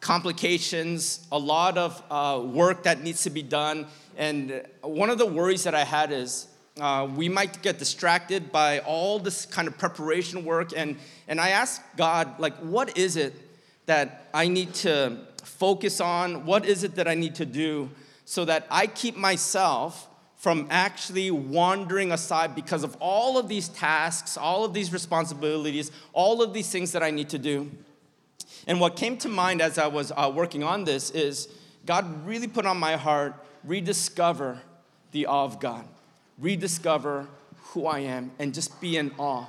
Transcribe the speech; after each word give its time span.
complications, 0.00 1.26
a 1.30 1.38
lot 1.38 1.76
of 1.78 2.02
uh, 2.10 2.40
work 2.42 2.82
that 2.84 3.02
needs 3.02 3.22
to 3.24 3.30
be 3.30 3.42
done. 3.42 3.86
And 4.16 4.62
one 4.82 5.10
of 5.10 5.18
the 5.18 5.26
worries 5.26 5.64
that 5.64 5.74
I 5.74 5.84
had 5.84 6.10
is 6.10 6.48
uh, 6.80 7.06
we 7.14 7.28
might 7.28 7.60
get 7.62 7.78
distracted 7.78 8.50
by 8.50 8.78
all 8.80 9.18
this 9.18 9.44
kind 9.46 9.68
of 9.68 9.76
preparation 9.78 10.44
work. 10.44 10.72
And, 10.74 10.96
and 11.28 11.40
I 11.40 11.50
asked 11.50 11.82
God, 11.96 12.38
like, 12.38 12.56
what 12.58 12.96
is 12.96 13.16
it 13.16 13.34
that 13.86 14.28
I 14.32 14.48
need 14.48 14.72
to 14.74 15.18
focus 15.42 16.00
on? 16.00 16.46
What 16.46 16.64
is 16.64 16.84
it 16.84 16.94
that 16.94 17.06
I 17.06 17.14
need 17.14 17.34
to 17.36 17.46
do 17.46 17.90
so 18.24 18.44
that 18.46 18.66
I 18.70 18.86
keep 18.86 19.16
myself 19.16 20.08
from 20.36 20.66
actually 20.70 21.30
wandering 21.30 22.12
aside 22.12 22.54
because 22.54 22.82
of 22.82 22.96
all 22.98 23.36
of 23.36 23.48
these 23.48 23.68
tasks, 23.68 24.38
all 24.38 24.64
of 24.64 24.72
these 24.72 24.90
responsibilities, 24.90 25.90
all 26.14 26.40
of 26.40 26.54
these 26.54 26.70
things 26.70 26.92
that 26.92 27.02
I 27.02 27.10
need 27.10 27.28
to 27.30 27.38
do? 27.38 27.70
And 28.70 28.78
what 28.78 28.94
came 28.94 29.16
to 29.16 29.28
mind 29.28 29.60
as 29.60 29.78
I 29.78 29.88
was 29.88 30.12
uh, 30.16 30.30
working 30.32 30.62
on 30.62 30.84
this 30.84 31.10
is 31.10 31.48
God 31.86 32.24
really 32.24 32.46
put 32.46 32.66
on 32.66 32.76
my 32.76 32.94
heart 32.94 33.34
rediscover 33.64 34.60
the 35.10 35.26
awe 35.26 35.44
of 35.44 35.58
God, 35.58 35.84
rediscover 36.38 37.26
who 37.56 37.86
I 37.86 37.98
am, 37.98 38.30
and 38.38 38.54
just 38.54 38.80
be 38.80 38.96
in 38.96 39.10
awe. 39.18 39.46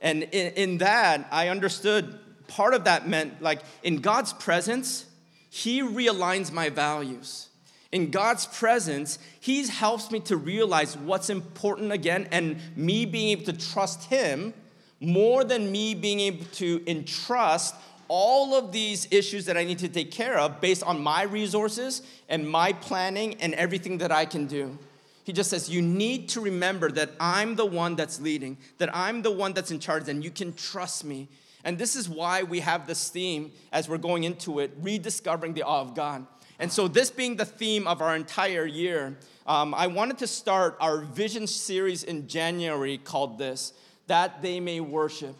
And 0.00 0.22
in, 0.22 0.52
in 0.52 0.78
that, 0.78 1.26
I 1.32 1.48
understood 1.48 2.16
part 2.46 2.74
of 2.74 2.84
that 2.84 3.08
meant 3.08 3.42
like 3.42 3.60
in 3.82 3.96
God's 3.96 4.32
presence, 4.32 5.06
He 5.50 5.80
realigns 5.80 6.52
my 6.52 6.68
values. 6.68 7.48
In 7.90 8.12
God's 8.12 8.46
presence, 8.46 9.18
He 9.40 9.66
helps 9.66 10.12
me 10.12 10.20
to 10.20 10.36
realize 10.36 10.96
what's 10.96 11.28
important 11.28 11.90
again, 11.90 12.28
and 12.30 12.60
me 12.76 13.04
being 13.04 13.30
able 13.30 13.46
to 13.46 13.52
trust 13.52 14.04
Him 14.04 14.54
more 15.00 15.42
than 15.42 15.72
me 15.72 15.96
being 15.96 16.20
able 16.20 16.44
to 16.52 16.80
entrust 16.86 17.74
all 18.16 18.54
of 18.54 18.70
these 18.70 19.08
issues 19.10 19.46
that 19.46 19.56
I 19.56 19.64
need 19.64 19.80
to 19.80 19.88
take 19.88 20.12
care 20.12 20.38
of 20.38 20.60
based 20.60 20.84
on 20.84 21.02
my 21.02 21.24
resources 21.24 22.00
and 22.28 22.48
my 22.48 22.72
planning 22.72 23.34
and 23.40 23.54
everything 23.54 23.98
that 23.98 24.12
I 24.12 24.24
can 24.24 24.46
do. 24.46 24.78
He 25.24 25.32
just 25.32 25.50
says, 25.50 25.68
You 25.68 25.82
need 25.82 26.28
to 26.28 26.40
remember 26.40 26.92
that 26.92 27.10
I'm 27.18 27.56
the 27.56 27.66
one 27.66 27.96
that's 27.96 28.20
leading, 28.20 28.56
that 28.78 28.94
I'm 28.94 29.22
the 29.22 29.32
one 29.32 29.52
that's 29.52 29.72
in 29.72 29.80
charge, 29.80 30.08
and 30.08 30.22
you 30.22 30.30
can 30.30 30.52
trust 30.52 31.04
me. 31.04 31.26
And 31.64 31.76
this 31.76 31.96
is 31.96 32.08
why 32.08 32.44
we 32.44 32.60
have 32.60 32.86
this 32.86 33.08
theme 33.08 33.50
as 33.72 33.88
we're 33.88 33.98
going 33.98 34.22
into 34.22 34.60
it 34.60 34.70
rediscovering 34.80 35.54
the 35.54 35.64
awe 35.64 35.80
of 35.80 35.96
God. 35.96 36.24
And 36.60 36.70
so, 36.70 36.86
this 36.86 37.10
being 37.10 37.34
the 37.34 37.44
theme 37.44 37.88
of 37.88 38.00
our 38.00 38.14
entire 38.14 38.64
year, 38.64 39.16
um, 39.44 39.74
I 39.74 39.88
wanted 39.88 40.18
to 40.18 40.28
start 40.28 40.76
our 40.78 40.98
vision 41.00 41.48
series 41.48 42.04
in 42.04 42.28
January 42.28 42.96
called 42.96 43.38
this 43.38 43.72
That 44.06 44.40
They 44.40 44.60
May 44.60 44.78
Worship. 44.78 45.34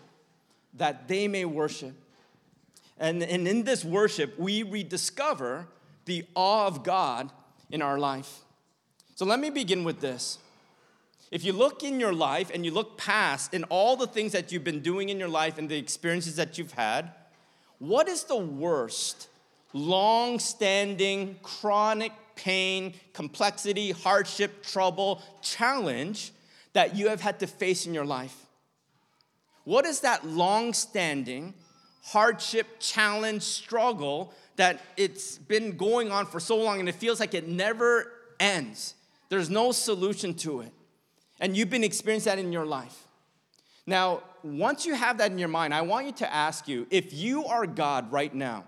That 0.77 1.07
They 1.07 1.29
May 1.29 1.45
Worship. 1.45 1.95
And, 2.99 3.23
and 3.23 3.49
in 3.49 3.65
this 3.65 3.85
worship, 3.85 4.39
we 4.39 4.63
rediscover 4.63 5.67
the 6.05 6.25
awe 6.35 6.67
of 6.67 6.85
God 6.85 7.33
in 7.71 7.83
our 7.83 7.99
life. 7.99 8.41
So 9.17 9.25
let 9.25 9.41
me 9.41 9.51
begin 9.51 9.85
with 9.85 10.01
this. 10.01 10.39
If 11.31 11.45
you 11.45 11.53
look 11.53 11.83
in 11.83 11.99
your 11.99 12.13
life 12.13 12.51
and 12.55 12.65
you 12.65 12.71
look 12.71 12.97
past 12.97 13.55
in 13.55 13.65
all 13.65 13.97
the 13.97 14.07
things 14.07 14.33
that 14.33 14.53
you've 14.53 14.65
been 14.65 14.81
doing 14.81 15.09
in 15.09 15.19
your 15.19 15.29
life 15.29 15.59
and 15.59 15.69
the 15.69 15.77
experiences 15.77 16.37
that 16.37 16.59
you've 16.59 16.73
had, 16.73 17.11
what 17.79 18.09
is 18.09 18.25
the 18.25 18.37
worst, 18.37 19.29
long 19.73 20.39
standing, 20.39 21.37
chronic 21.43 22.13
pain, 22.37 22.95
complexity, 23.13 23.91
hardship, 23.91 24.63
trouble, 24.63 25.23
challenge 25.43 26.33
that 26.73 26.95
you 26.95 27.09
have 27.09 27.21
had 27.21 27.41
to 27.41 27.47
face 27.47 27.87
in 27.87 27.95
your 27.95 28.05
life? 28.05 28.47
What 29.65 29.87
is 29.87 30.01
that 30.01 30.27
long 30.27 30.73
standing, 30.73 31.55
hardship, 32.05 32.79
challenge, 32.81 33.43
struggle 33.43 34.33
that 34.57 34.81
it's 34.97 35.39
been 35.39 35.77
going 35.77 36.11
on 36.11 36.27
for 36.27 36.39
so 36.39 36.57
long 36.57 36.81
and 36.81 36.89
it 36.89 36.95
feels 36.95 37.19
like 37.19 37.35
it 37.35 37.49
never 37.49 38.13
ends. 38.39 38.95
There's 39.29 39.51
no 39.51 39.73
solution 39.73 40.35
to 40.35 40.61
it. 40.61 40.73
And 41.41 41.57
you've 41.57 41.71
been 41.71 41.85
experiencing 41.85 42.31
that 42.31 42.39
in 42.39 42.53
your 42.53 42.67
life. 42.67 43.07
Now, 43.87 44.23
once 44.43 44.87
you 44.87 44.95
have 44.95 45.19
that 45.19 45.31
in 45.31 45.39
your 45.39 45.49
mind, 45.49 45.75
I 45.75 45.83
want 45.83 46.07
you 46.07 46.13
to 46.13 46.33
ask 46.33 46.69
you 46.69 46.87
if 46.91 47.13
you 47.13 47.47
are 47.47 47.67
God 47.67 48.13
right 48.13 48.33
now 48.33 48.65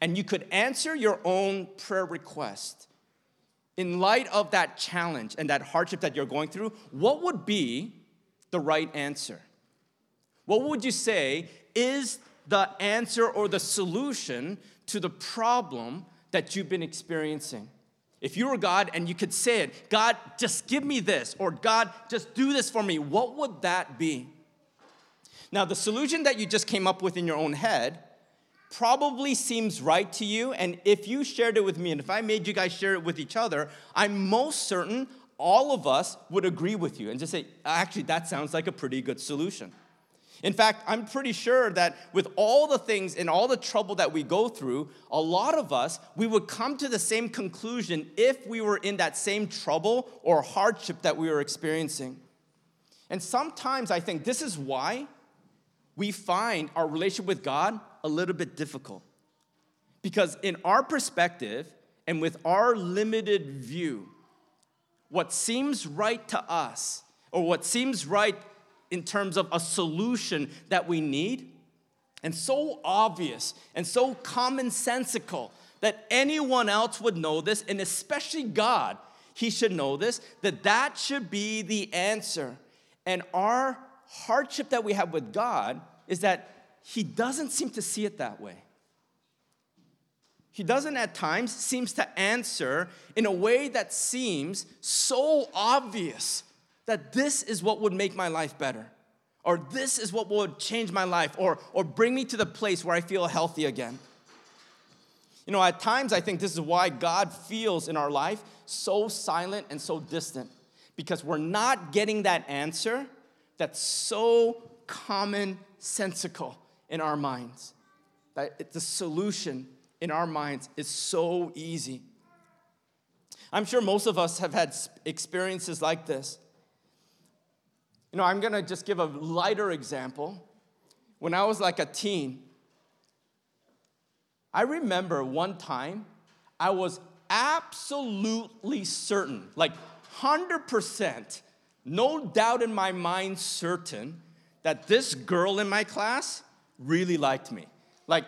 and 0.00 0.16
you 0.18 0.24
could 0.24 0.46
answer 0.50 0.94
your 0.94 1.20
own 1.24 1.68
prayer 1.78 2.04
request 2.04 2.88
in 3.76 4.00
light 4.00 4.28
of 4.28 4.50
that 4.50 4.76
challenge 4.76 5.34
and 5.38 5.48
that 5.48 5.62
hardship 5.62 6.00
that 6.00 6.14
you're 6.14 6.26
going 6.26 6.48
through, 6.48 6.72
what 6.90 7.22
would 7.22 7.46
be 7.46 7.94
the 8.50 8.60
right 8.60 8.94
answer? 8.94 9.40
What 10.44 10.62
would 10.62 10.84
you 10.84 10.90
say 10.90 11.48
is 11.74 12.18
the 12.46 12.68
answer 12.80 13.28
or 13.28 13.48
the 13.48 13.60
solution 13.60 14.58
to 14.86 15.00
the 15.00 15.10
problem 15.10 16.04
that 16.30 16.56
you've 16.56 16.68
been 16.68 16.82
experiencing. 16.82 17.68
If 18.20 18.36
you 18.36 18.48
were 18.48 18.56
God 18.56 18.90
and 18.94 19.08
you 19.08 19.14
could 19.14 19.34
say 19.34 19.62
it, 19.62 19.90
God, 19.90 20.16
just 20.38 20.66
give 20.66 20.84
me 20.84 21.00
this, 21.00 21.34
or 21.38 21.50
God, 21.50 21.90
just 22.08 22.34
do 22.34 22.52
this 22.52 22.70
for 22.70 22.82
me, 22.82 22.98
what 22.98 23.36
would 23.36 23.62
that 23.62 23.98
be? 23.98 24.28
Now, 25.50 25.64
the 25.64 25.74
solution 25.74 26.22
that 26.22 26.38
you 26.38 26.46
just 26.46 26.66
came 26.66 26.86
up 26.86 27.02
with 27.02 27.16
in 27.16 27.26
your 27.26 27.36
own 27.36 27.52
head 27.52 27.98
probably 28.70 29.34
seems 29.34 29.82
right 29.82 30.10
to 30.14 30.24
you. 30.24 30.52
And 30.52 30.80
if 30.84 31.06
you 31.06 31.24
shared 31.24 31.58
it 31.58 31.64
with 31.64 31.78
me, 31.78 31.90
and 31.90 32.00
if 32.00 32.08
I 32.08 32.22
made 32.22 32.46
you 32.46 32.54
guys 32.54 32.72
share 32.72 32.94
it 32.94 33.04
with 33.04 33.18
each 33.18 33.36
other, 33.36 33.68
I'm 33.94 34.28
most 34.28 34.62
certain 34.68 35.08
all 35.36 35.74
of 35.74 35.86
us 35.86 36.16
would 36.30 36.44
agree 36.44 36.76
with 36.76 37.00
you 37.00 37.10
and 37.10 37.18
just 37.18 37.32
say, 37.32 37.46
actually, 37.64 38.04
that 38.04 38.28
sounds 38.28 38.54
like 38.54 38.66
a 38.66 38.72
pretty 38.72 39.02
good 39.02 39.20
solution. 39.20 39.72
In 40.42 40.52
fact, 40.52 40.82
I'm 40.88 41.06
pretty 41.06 41.32
sure 41.32 41.70
that 41.70 41.96
with 42.12 42.26
all 42.34 42.66
the 42.66 42.78
things 42.78 43.14
and 43.14 43.30
all 43.30 43.46
the 43.46 43.56
trouble 43.56 43.94
that 43.96 44.12
we 44.12 44.24
go 44.24 44.48
through, 44.48 44.90
a 45.10 45.20
lot 45.20 45.56
of 45.56 45.72
us, 45.72 46.00
we 46.16 46.26
would 46.26 46.48
come 46.48 46.76
to 46.78 46.88
the 46.88 46.98
same 46.98 47.28
conclusion 47.28 48.10
if 48.16 48.44
we 48.46 48.60
were 48.60 48.78
in 48.78 48.96
that 48.96 49.16
same 49.16 49.46
trouble 49.46 50.08
or 50.22 50.42
hardship 50.42 51.02
that 51.02 51.16
we 51.16 51.30
were 51.30 51.40
experiencing. 51.40 52.18
And 53.08 53.22
sometimes 53.22 53.92
I 53.92 54.00
think 54.00 54.24
this 54.24 54.42
is 54.42 54.58
why 54.58 55.06
we 55.94 56.10
find 56.10 56.70
our 56.74 56.88
relationship 56.88 57.26
with 57.26 57.44
God 57.44 57.78
a 58.02 58.08
little 58.08 58.34
bit 58.34 58.56
difficult. 58.56 59.02
Because 60.00 60.36
in 60.42 60.56
our 60.64 60.82
perspective 60.82 61.72
and 62.08 62.20
with 62.20 62.36
our 62.44 62.74
limited 62.74 63.62
view, 63.62 64.08
what 65.08 65.32
seems 65.32 65.86
right 65.86 66.26
to 66.28 66.42
us 66.50 67.04
or 67.30 67.44
what 67.44 67.64
seems 67.64 68.06
right 68.06 68.36
in 68.92 69.02
terms 69.02 69.36
of 69.36 69.48
a 69.50 69.58
solution 69.58 70.50
that 70.68 70.86
we 70.86 71.00
need, 71.00 71.48
and 72.22 72.32
so 72.32 72.78
obvious 72.84 73.54
and 73.74 73.84
so 73.84 74.14
commonsensical 74.16 75.50
that 75.80 76.06
anyone 76.10 76.68
else 76.68 77.00
would 77.00 77.16
know 77.16 77.40
this, 77.40 77.64
and 77.66 77.80
especially 77.80 78.44
God, 78.44 78.96
He 79.34 79.50
should 79.50 79.72
know 79.72 79.96
this, 79.96 80.20
that 80.42 80.62
that 80.62 80.96
should 80.96 81.30
be 81.30 81.62
the 81.62 81.92
answer. 81.92 82.56
And 83.04 83.22
our 83.34 83.76
hardship 84.06 84.68
that 84.68 84.84
we 84.84 84.92
have 84.92 85.12
with 85.12 85.32
God 85.32 85.80
is 86.06 86.20
that 86.20 86.48
He 86.84 87.02
doesn't 87.02 87.50
seem 87.50 87.70
to 87.70 87.82
see 87.82 88.04
it 88.04 88.18
that 88.18 88.40
way. 88.40 88.62
He 90.52 90.62
doesn't 90.62 90.96
at 90.98 91.14
times 91.14 91.50
seems 91.50 91.94
to 91.94 92.18
answer 92.18 92.88
in 93.16 93.24
a 93.24 93.32
way 93.32 93.68
that 93.68 93.92
seems 93.92 94.66
so 94.82 95.48
obvious 95.54 96.44
that 96.86 97.12
this 97.12 97.42
is 97.42 97.62
what 97.62 97.80
would 97.80 97.92
make 97.92 98.14
my 98.14 98.28
life 98.28 98.58
better, 98.58 98.86
or 99.44 99.58
this 99.72 99.98
is 99.98 100.12
what 100.12 100.28
would 100.28 100.58
change 100.58 100.92
my 100.92 101.04
life, 101.04 101.34
or, 101.38 101.58
or 101.72 101.84
bring 101.84 102.14
me 102.14 102.24
to 102.26 102.36
the 102.36 102.46
place 102.46 102.84
where 102.84 102.96
I 102.96 103.00
feel 103.00 103.26
healthy 103.26 103.66
again. 103.66 103.98
You 105.46 105.52
know, 105.52 105.62
at 105.62 105.80
times 105.80 106.12
I 106.12 106.20
think 106.20 106.40
this 106.40 106.52
is 106.52 106.60
why 106.60 106.88
God 106.88 107.32
feels 107.32 107.88
in 107.88 107.96
our 107.96 108.10
life 108.10 108.40
so 108.66 109.08
silent 109.08 109.66
and 109.70 109.80
so 109.80 110.00
distant, 110.00 110.50
because 110.96 111.24
we're 111.24 111.38
not 111.38 111.92
getting 111.92 112.22
that 112.22 112.48
answer 112.48 113.06
that's 113.58 113.80
so 113.80 114.62
commonsensical 114.86 116.54
in 116.88 117.00
our 117.00 117.16
minds. 117.16 117.74
That 118.34 118.72
the 118.72 118.80
solution 118.80 119.68
in 120.00 120.10
our 120.10 120.26
minds 120.26 120.68
is 120.76 120.88
so 120.88 121.52
easy. 121.54 122.02
I'm 123.52 123.64
sure 123.64 123.80
most 123.80 124.06
of 124.06 124.18
us 124.18 124.38
have 124.38 124.54
had 124.54 124.74
experiences 125.04 125.82
like 125.82 126.06
this. 126.06 126.38
You 128.12 128.18
know, 128.18 128.24
I'm 128.24 128.40
gonna 128.40 128.62
just 128.62 128.84
give 128.84 128.98
a 128.98 129.06
lighter 129.06 129.70
example. 129.70 130.46
When 131.18 131.34
I 131.34 131.44
was 131.44 131.60
like 131.60 131.78
a 131.78 131.86
teen, 131.86 132.42
I 134.52 134.62
remember 134.62 135.24
one 135.24 135.56
time 135.56 136.04
I 136.60 136.70
was 136.70 137.00
absolutely 137.30 138.84
certain, 138.84 139.48
like 139.56 139.72
100%, 140.18 141.40
no 141.86 142.26
doubt 142.26 142.62
in 142.62 142.74
my 142.74 142.92
mind, 142.92 143.38
certain 143.38 144.20
that 144.62 144.86
this 144.86 145.14
girl 145.14 145.58
in 145.58 145.68
my 145.68 145.84
class 145.84 146.42
really 146.78 147.16
liked 147.16 147.50
me. 147.50 147.66
Like, 148.06 148.26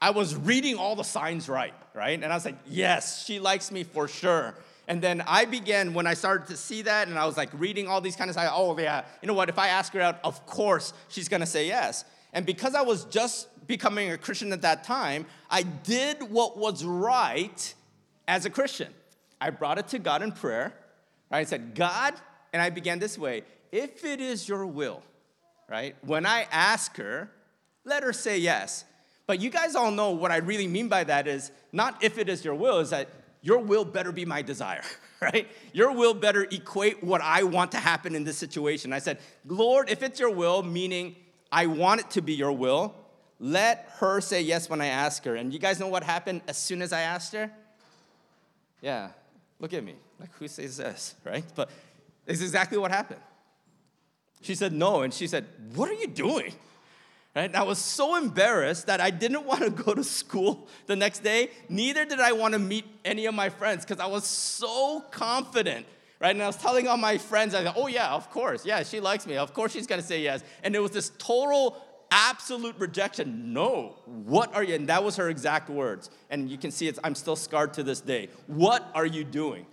I 0.00 0.10
was 0.10 0.34
reading 0.36 0.76
all 0.76 0.94
the 0.96 1.02
signs 1.02 1.48
right, 1.48 1.74
right? 1.94 2.22
And 2.22 2.32
I 2.32 2.34
was 2.36 2.44
like, 2.44 2.58
yes, 2.66 3.24
she 3.24 3.40
likes 3.40 3.72
me 3.72 3.84
for 3.84 4.06
sure. 4.06 4.54
And 4.88 5.00
then 5.00 5.22
I 5.26 5.44
began, 5.44 5.94
when 5.94 6.06
I 6.06 6.14
started 6.14 6.48
to 6.48 6.56
see 6.56 6.82
that, 6.82 7.08
and 7.08 7.18
I 7.18 7.24
was 7.24 7.36
like 7.36 7.50
reading 7.54 7.86
all 7.86 8.00
these 8.00 8.16
kind 8.16 8.30
of 8.30 8.36
oh 8.38 8.76
yeah, 8.78 9.04
you 9.20 9.28
know 9.28 9.34
what, 9.34 9.48
if 9.48 9.58
I 9.58 9.68
ask 9.68 9.92
her 9.92 10.00
out, 10.00 10.18
of 10.24 10.44
course 10.46 10.92
she's 11.08 11.28
gonna 11.28 11.46
say 11.46 11.66
yes. 11.66 12.04
And 12.32 12.44
because 12.46 12.74
I 12.74 12.82
was 12.82 13.04
just 13.04 13.48
becoming 13.66 14.10
a 14.10 14.18
Christian 14.18 14.52
at 14.52 14.62
that 14.62 14.84
time, 14.84 15.26
I 15.50 15.62
did 15.62 16.22
what 16.22 16.56
was 16.56 16.84
right 16.84 17.74
as 18.26 18.44
a 18.44 18.50
Christian. 18.50 18.92
I 19.40 19.50
brought 19.50 19.78
it 19.78 19.88
to 19.88 19.98
God 19.98 20.22
in 20.22 20.32
prayer. 20.32 20.72
Right? 21.30 21.40
I 21.40 21.44
said, 21.44 21.74
God, 21.74 22.14
and 22.52 22.60
I 22.60 22.70
began 22.70 22.98
this 22.98 23.18
way 23.18 23.42
if 23.70 24.04
it 24.04 24.20
is 24.20 24.48
your 24.48 24.66
will, 24.66 25.02
right? 25.68 25.96
When 26.02 26.26
I 26.26 26.46
ask 26.52 26.96
her, 26.98 27.30
let 27.84 28.02
her 28.02 28.12
say 28.12 28.38
yes. 28.38 28.84
But 29.26 29.40
you 29.40 29.48
guys 29.48 29.74
all 29.74 29.90
know 29.90 30.10
what 30.10 30.30
I 30.30 30.36
really 30.36 30.66
mean 30.66 30.88
by 30.88 31.04
that 31.04 31.26
is 31.26 31.50
not 31.72 32.02
if 32.04 32.18
it 32.18 32.28
is 32.28 32.44
your 32.44 32.54
will, 32.54 32.80
is 32.80 32.90
that 32.90 33.08
your 33.42 33.58
will 33.58 33.84
better 33.84 34.12
be 34.12 34.24
my 34.24 34.40
desire, 34.40 34.82
right? 35.20 35.48
Your 35.72 35.92
will 35.92 36.14
better 36.14 36.44
equate 36.44 37.02
what 37.02 37.20
I 37.20 37.42
want 37.42 37.72
to 37.72 37.78
happen 37.78 38.14
in 38.14 38.24
this 38.24 38.38
situation. 38.38 38.92
I 38.92 39.00
said, 39.00 39.18
Lord, 39.46 39.90
if 39.90 40.02
it's 40.02 40.18
your 40.18 40.30
will, 40.30 40.62
meaning 40.62 41.16
I 41.50 41.66
want 41.66 42.00
it 42.00 42.10
to 42.10 42.22
be 42.22 42.32
your 42.32 42.52
will, 42.52 42.94
let 43.38 43.88
her 43.98 44.20
say 44.20 44.40
yes 44.40 44.70
when 44.70 44.80
I 44.80 44.86
ask 44.86 45.24
her. 45.24 45.34
And 45.34 45.52
you 45.52 45.58
guys 45.58 45.80
know 45.80 45.88
what 45.88 46.04
happened 46.04 46.42
as 46.46 46.56
soon 46.56 46.80
as 46.80 46.92
I 46.92 47.00
asked 47.00 47.32
her? 47.32 47.50
Yeah, 48.80 49.10
look 49.58 49.74
at 49.74 49.82
me. 49.84 49.96
Like, 50.20 50.32
who 50.38 50.46
says 50.46 50.76
this, 50.76 51.16
right? 51.24 51.44
But 51.54 51.68
it's 52.26 52.40
exactly 52.40 52.78
what 52.78 52.92
happened. 52.92 53.20
She 54.40 54.54
said 54.54 54.72
no, 54.72 55.02
and 55.02 55.12
she 55.12 55.26
said, 55.26 55.46
What 55.74 55.90
are 55.90 55.94
you 55.94 56.06
doing? 56.06 56.52
Right? 57.34 57.54
I 57.54 57.62
was 57.62 57.78
so 57.78 58.16
embarrassed 58.16 58.86
that 58.88 59.00
I 59.00 59.10
didn't 59.10 59.44
want 59.46 59.62
to 59.62 59.70
go 59.70 59.94
to 59.94 60.04
school 60.04 60.68
the 60.86 60.96
next 60.96 61.20
day. 61.20 61.50
Neither 61.68 62.04
did 62.04 62.20
I 62.20 62.32
want 62.32 62.52
to 62.52 62.58
meet 62.58 62.84
any 63.04 63.26
of 63.26 63.34
my 63.34 63.48
friends 63.48 63.84
because 63.84 64.00
I 64.00 64.06
was 64.06 64.26
so 64.26 65.00
confident. 65.10 65.86
Right? 66.20 66.30
And 66.30 66.42
I 66.42 66.46
was 66.46 66.56
telling 66.56 66.86
all 66.86 66.96
my 66.96 67.18
friends, 67.18 67.54
I 67.54 67.64
go, 67.64 67.72
oh 67.74 67.88
yeah, 67.88 68.12
of 68.12 68.30
course. 68.30 68.64
Yeah, 68.64 68.82
she 68.84 69.00
likes 69.00 69.26
me. 69.26 69.36
Of 69.36 69.54
course 69.54 69.72
she's 69.72 69.86
gonna 69.86 70.02
say 70.02 70.22
yes. 70.22 70.44
And 70.62 70.76
it 70.76 70.78
was 70.78 70.92
this 70.92 71.10
total 71.18 71.82
absolute 72.12 72.76
rejection. 72.78 73.52
No, 73.52 73.96
what 74.06 74.54
are 74.54 74.62
you? 74.62 74.74
And 74.74 74.88
that 74.88 75.02
was 75.02 75.16
her 75.16 75.30
exact 75.30 75.68
words. 75.68 76.10
And 76.30 76.48
you 76.48 76.58
can 76.58 76.70
see 76.70 76.86
it's, 76.86 77.00
I'm 77.02 77.14
still 77.14 77.34
scarred 77.34 77.74
to 77.74 77.82
this 77.82 78.00
day. 78.00 78.28
What 78.46 78.88
are 78.94 79.06
you 79.06 79.24
doing? 79.24 79.66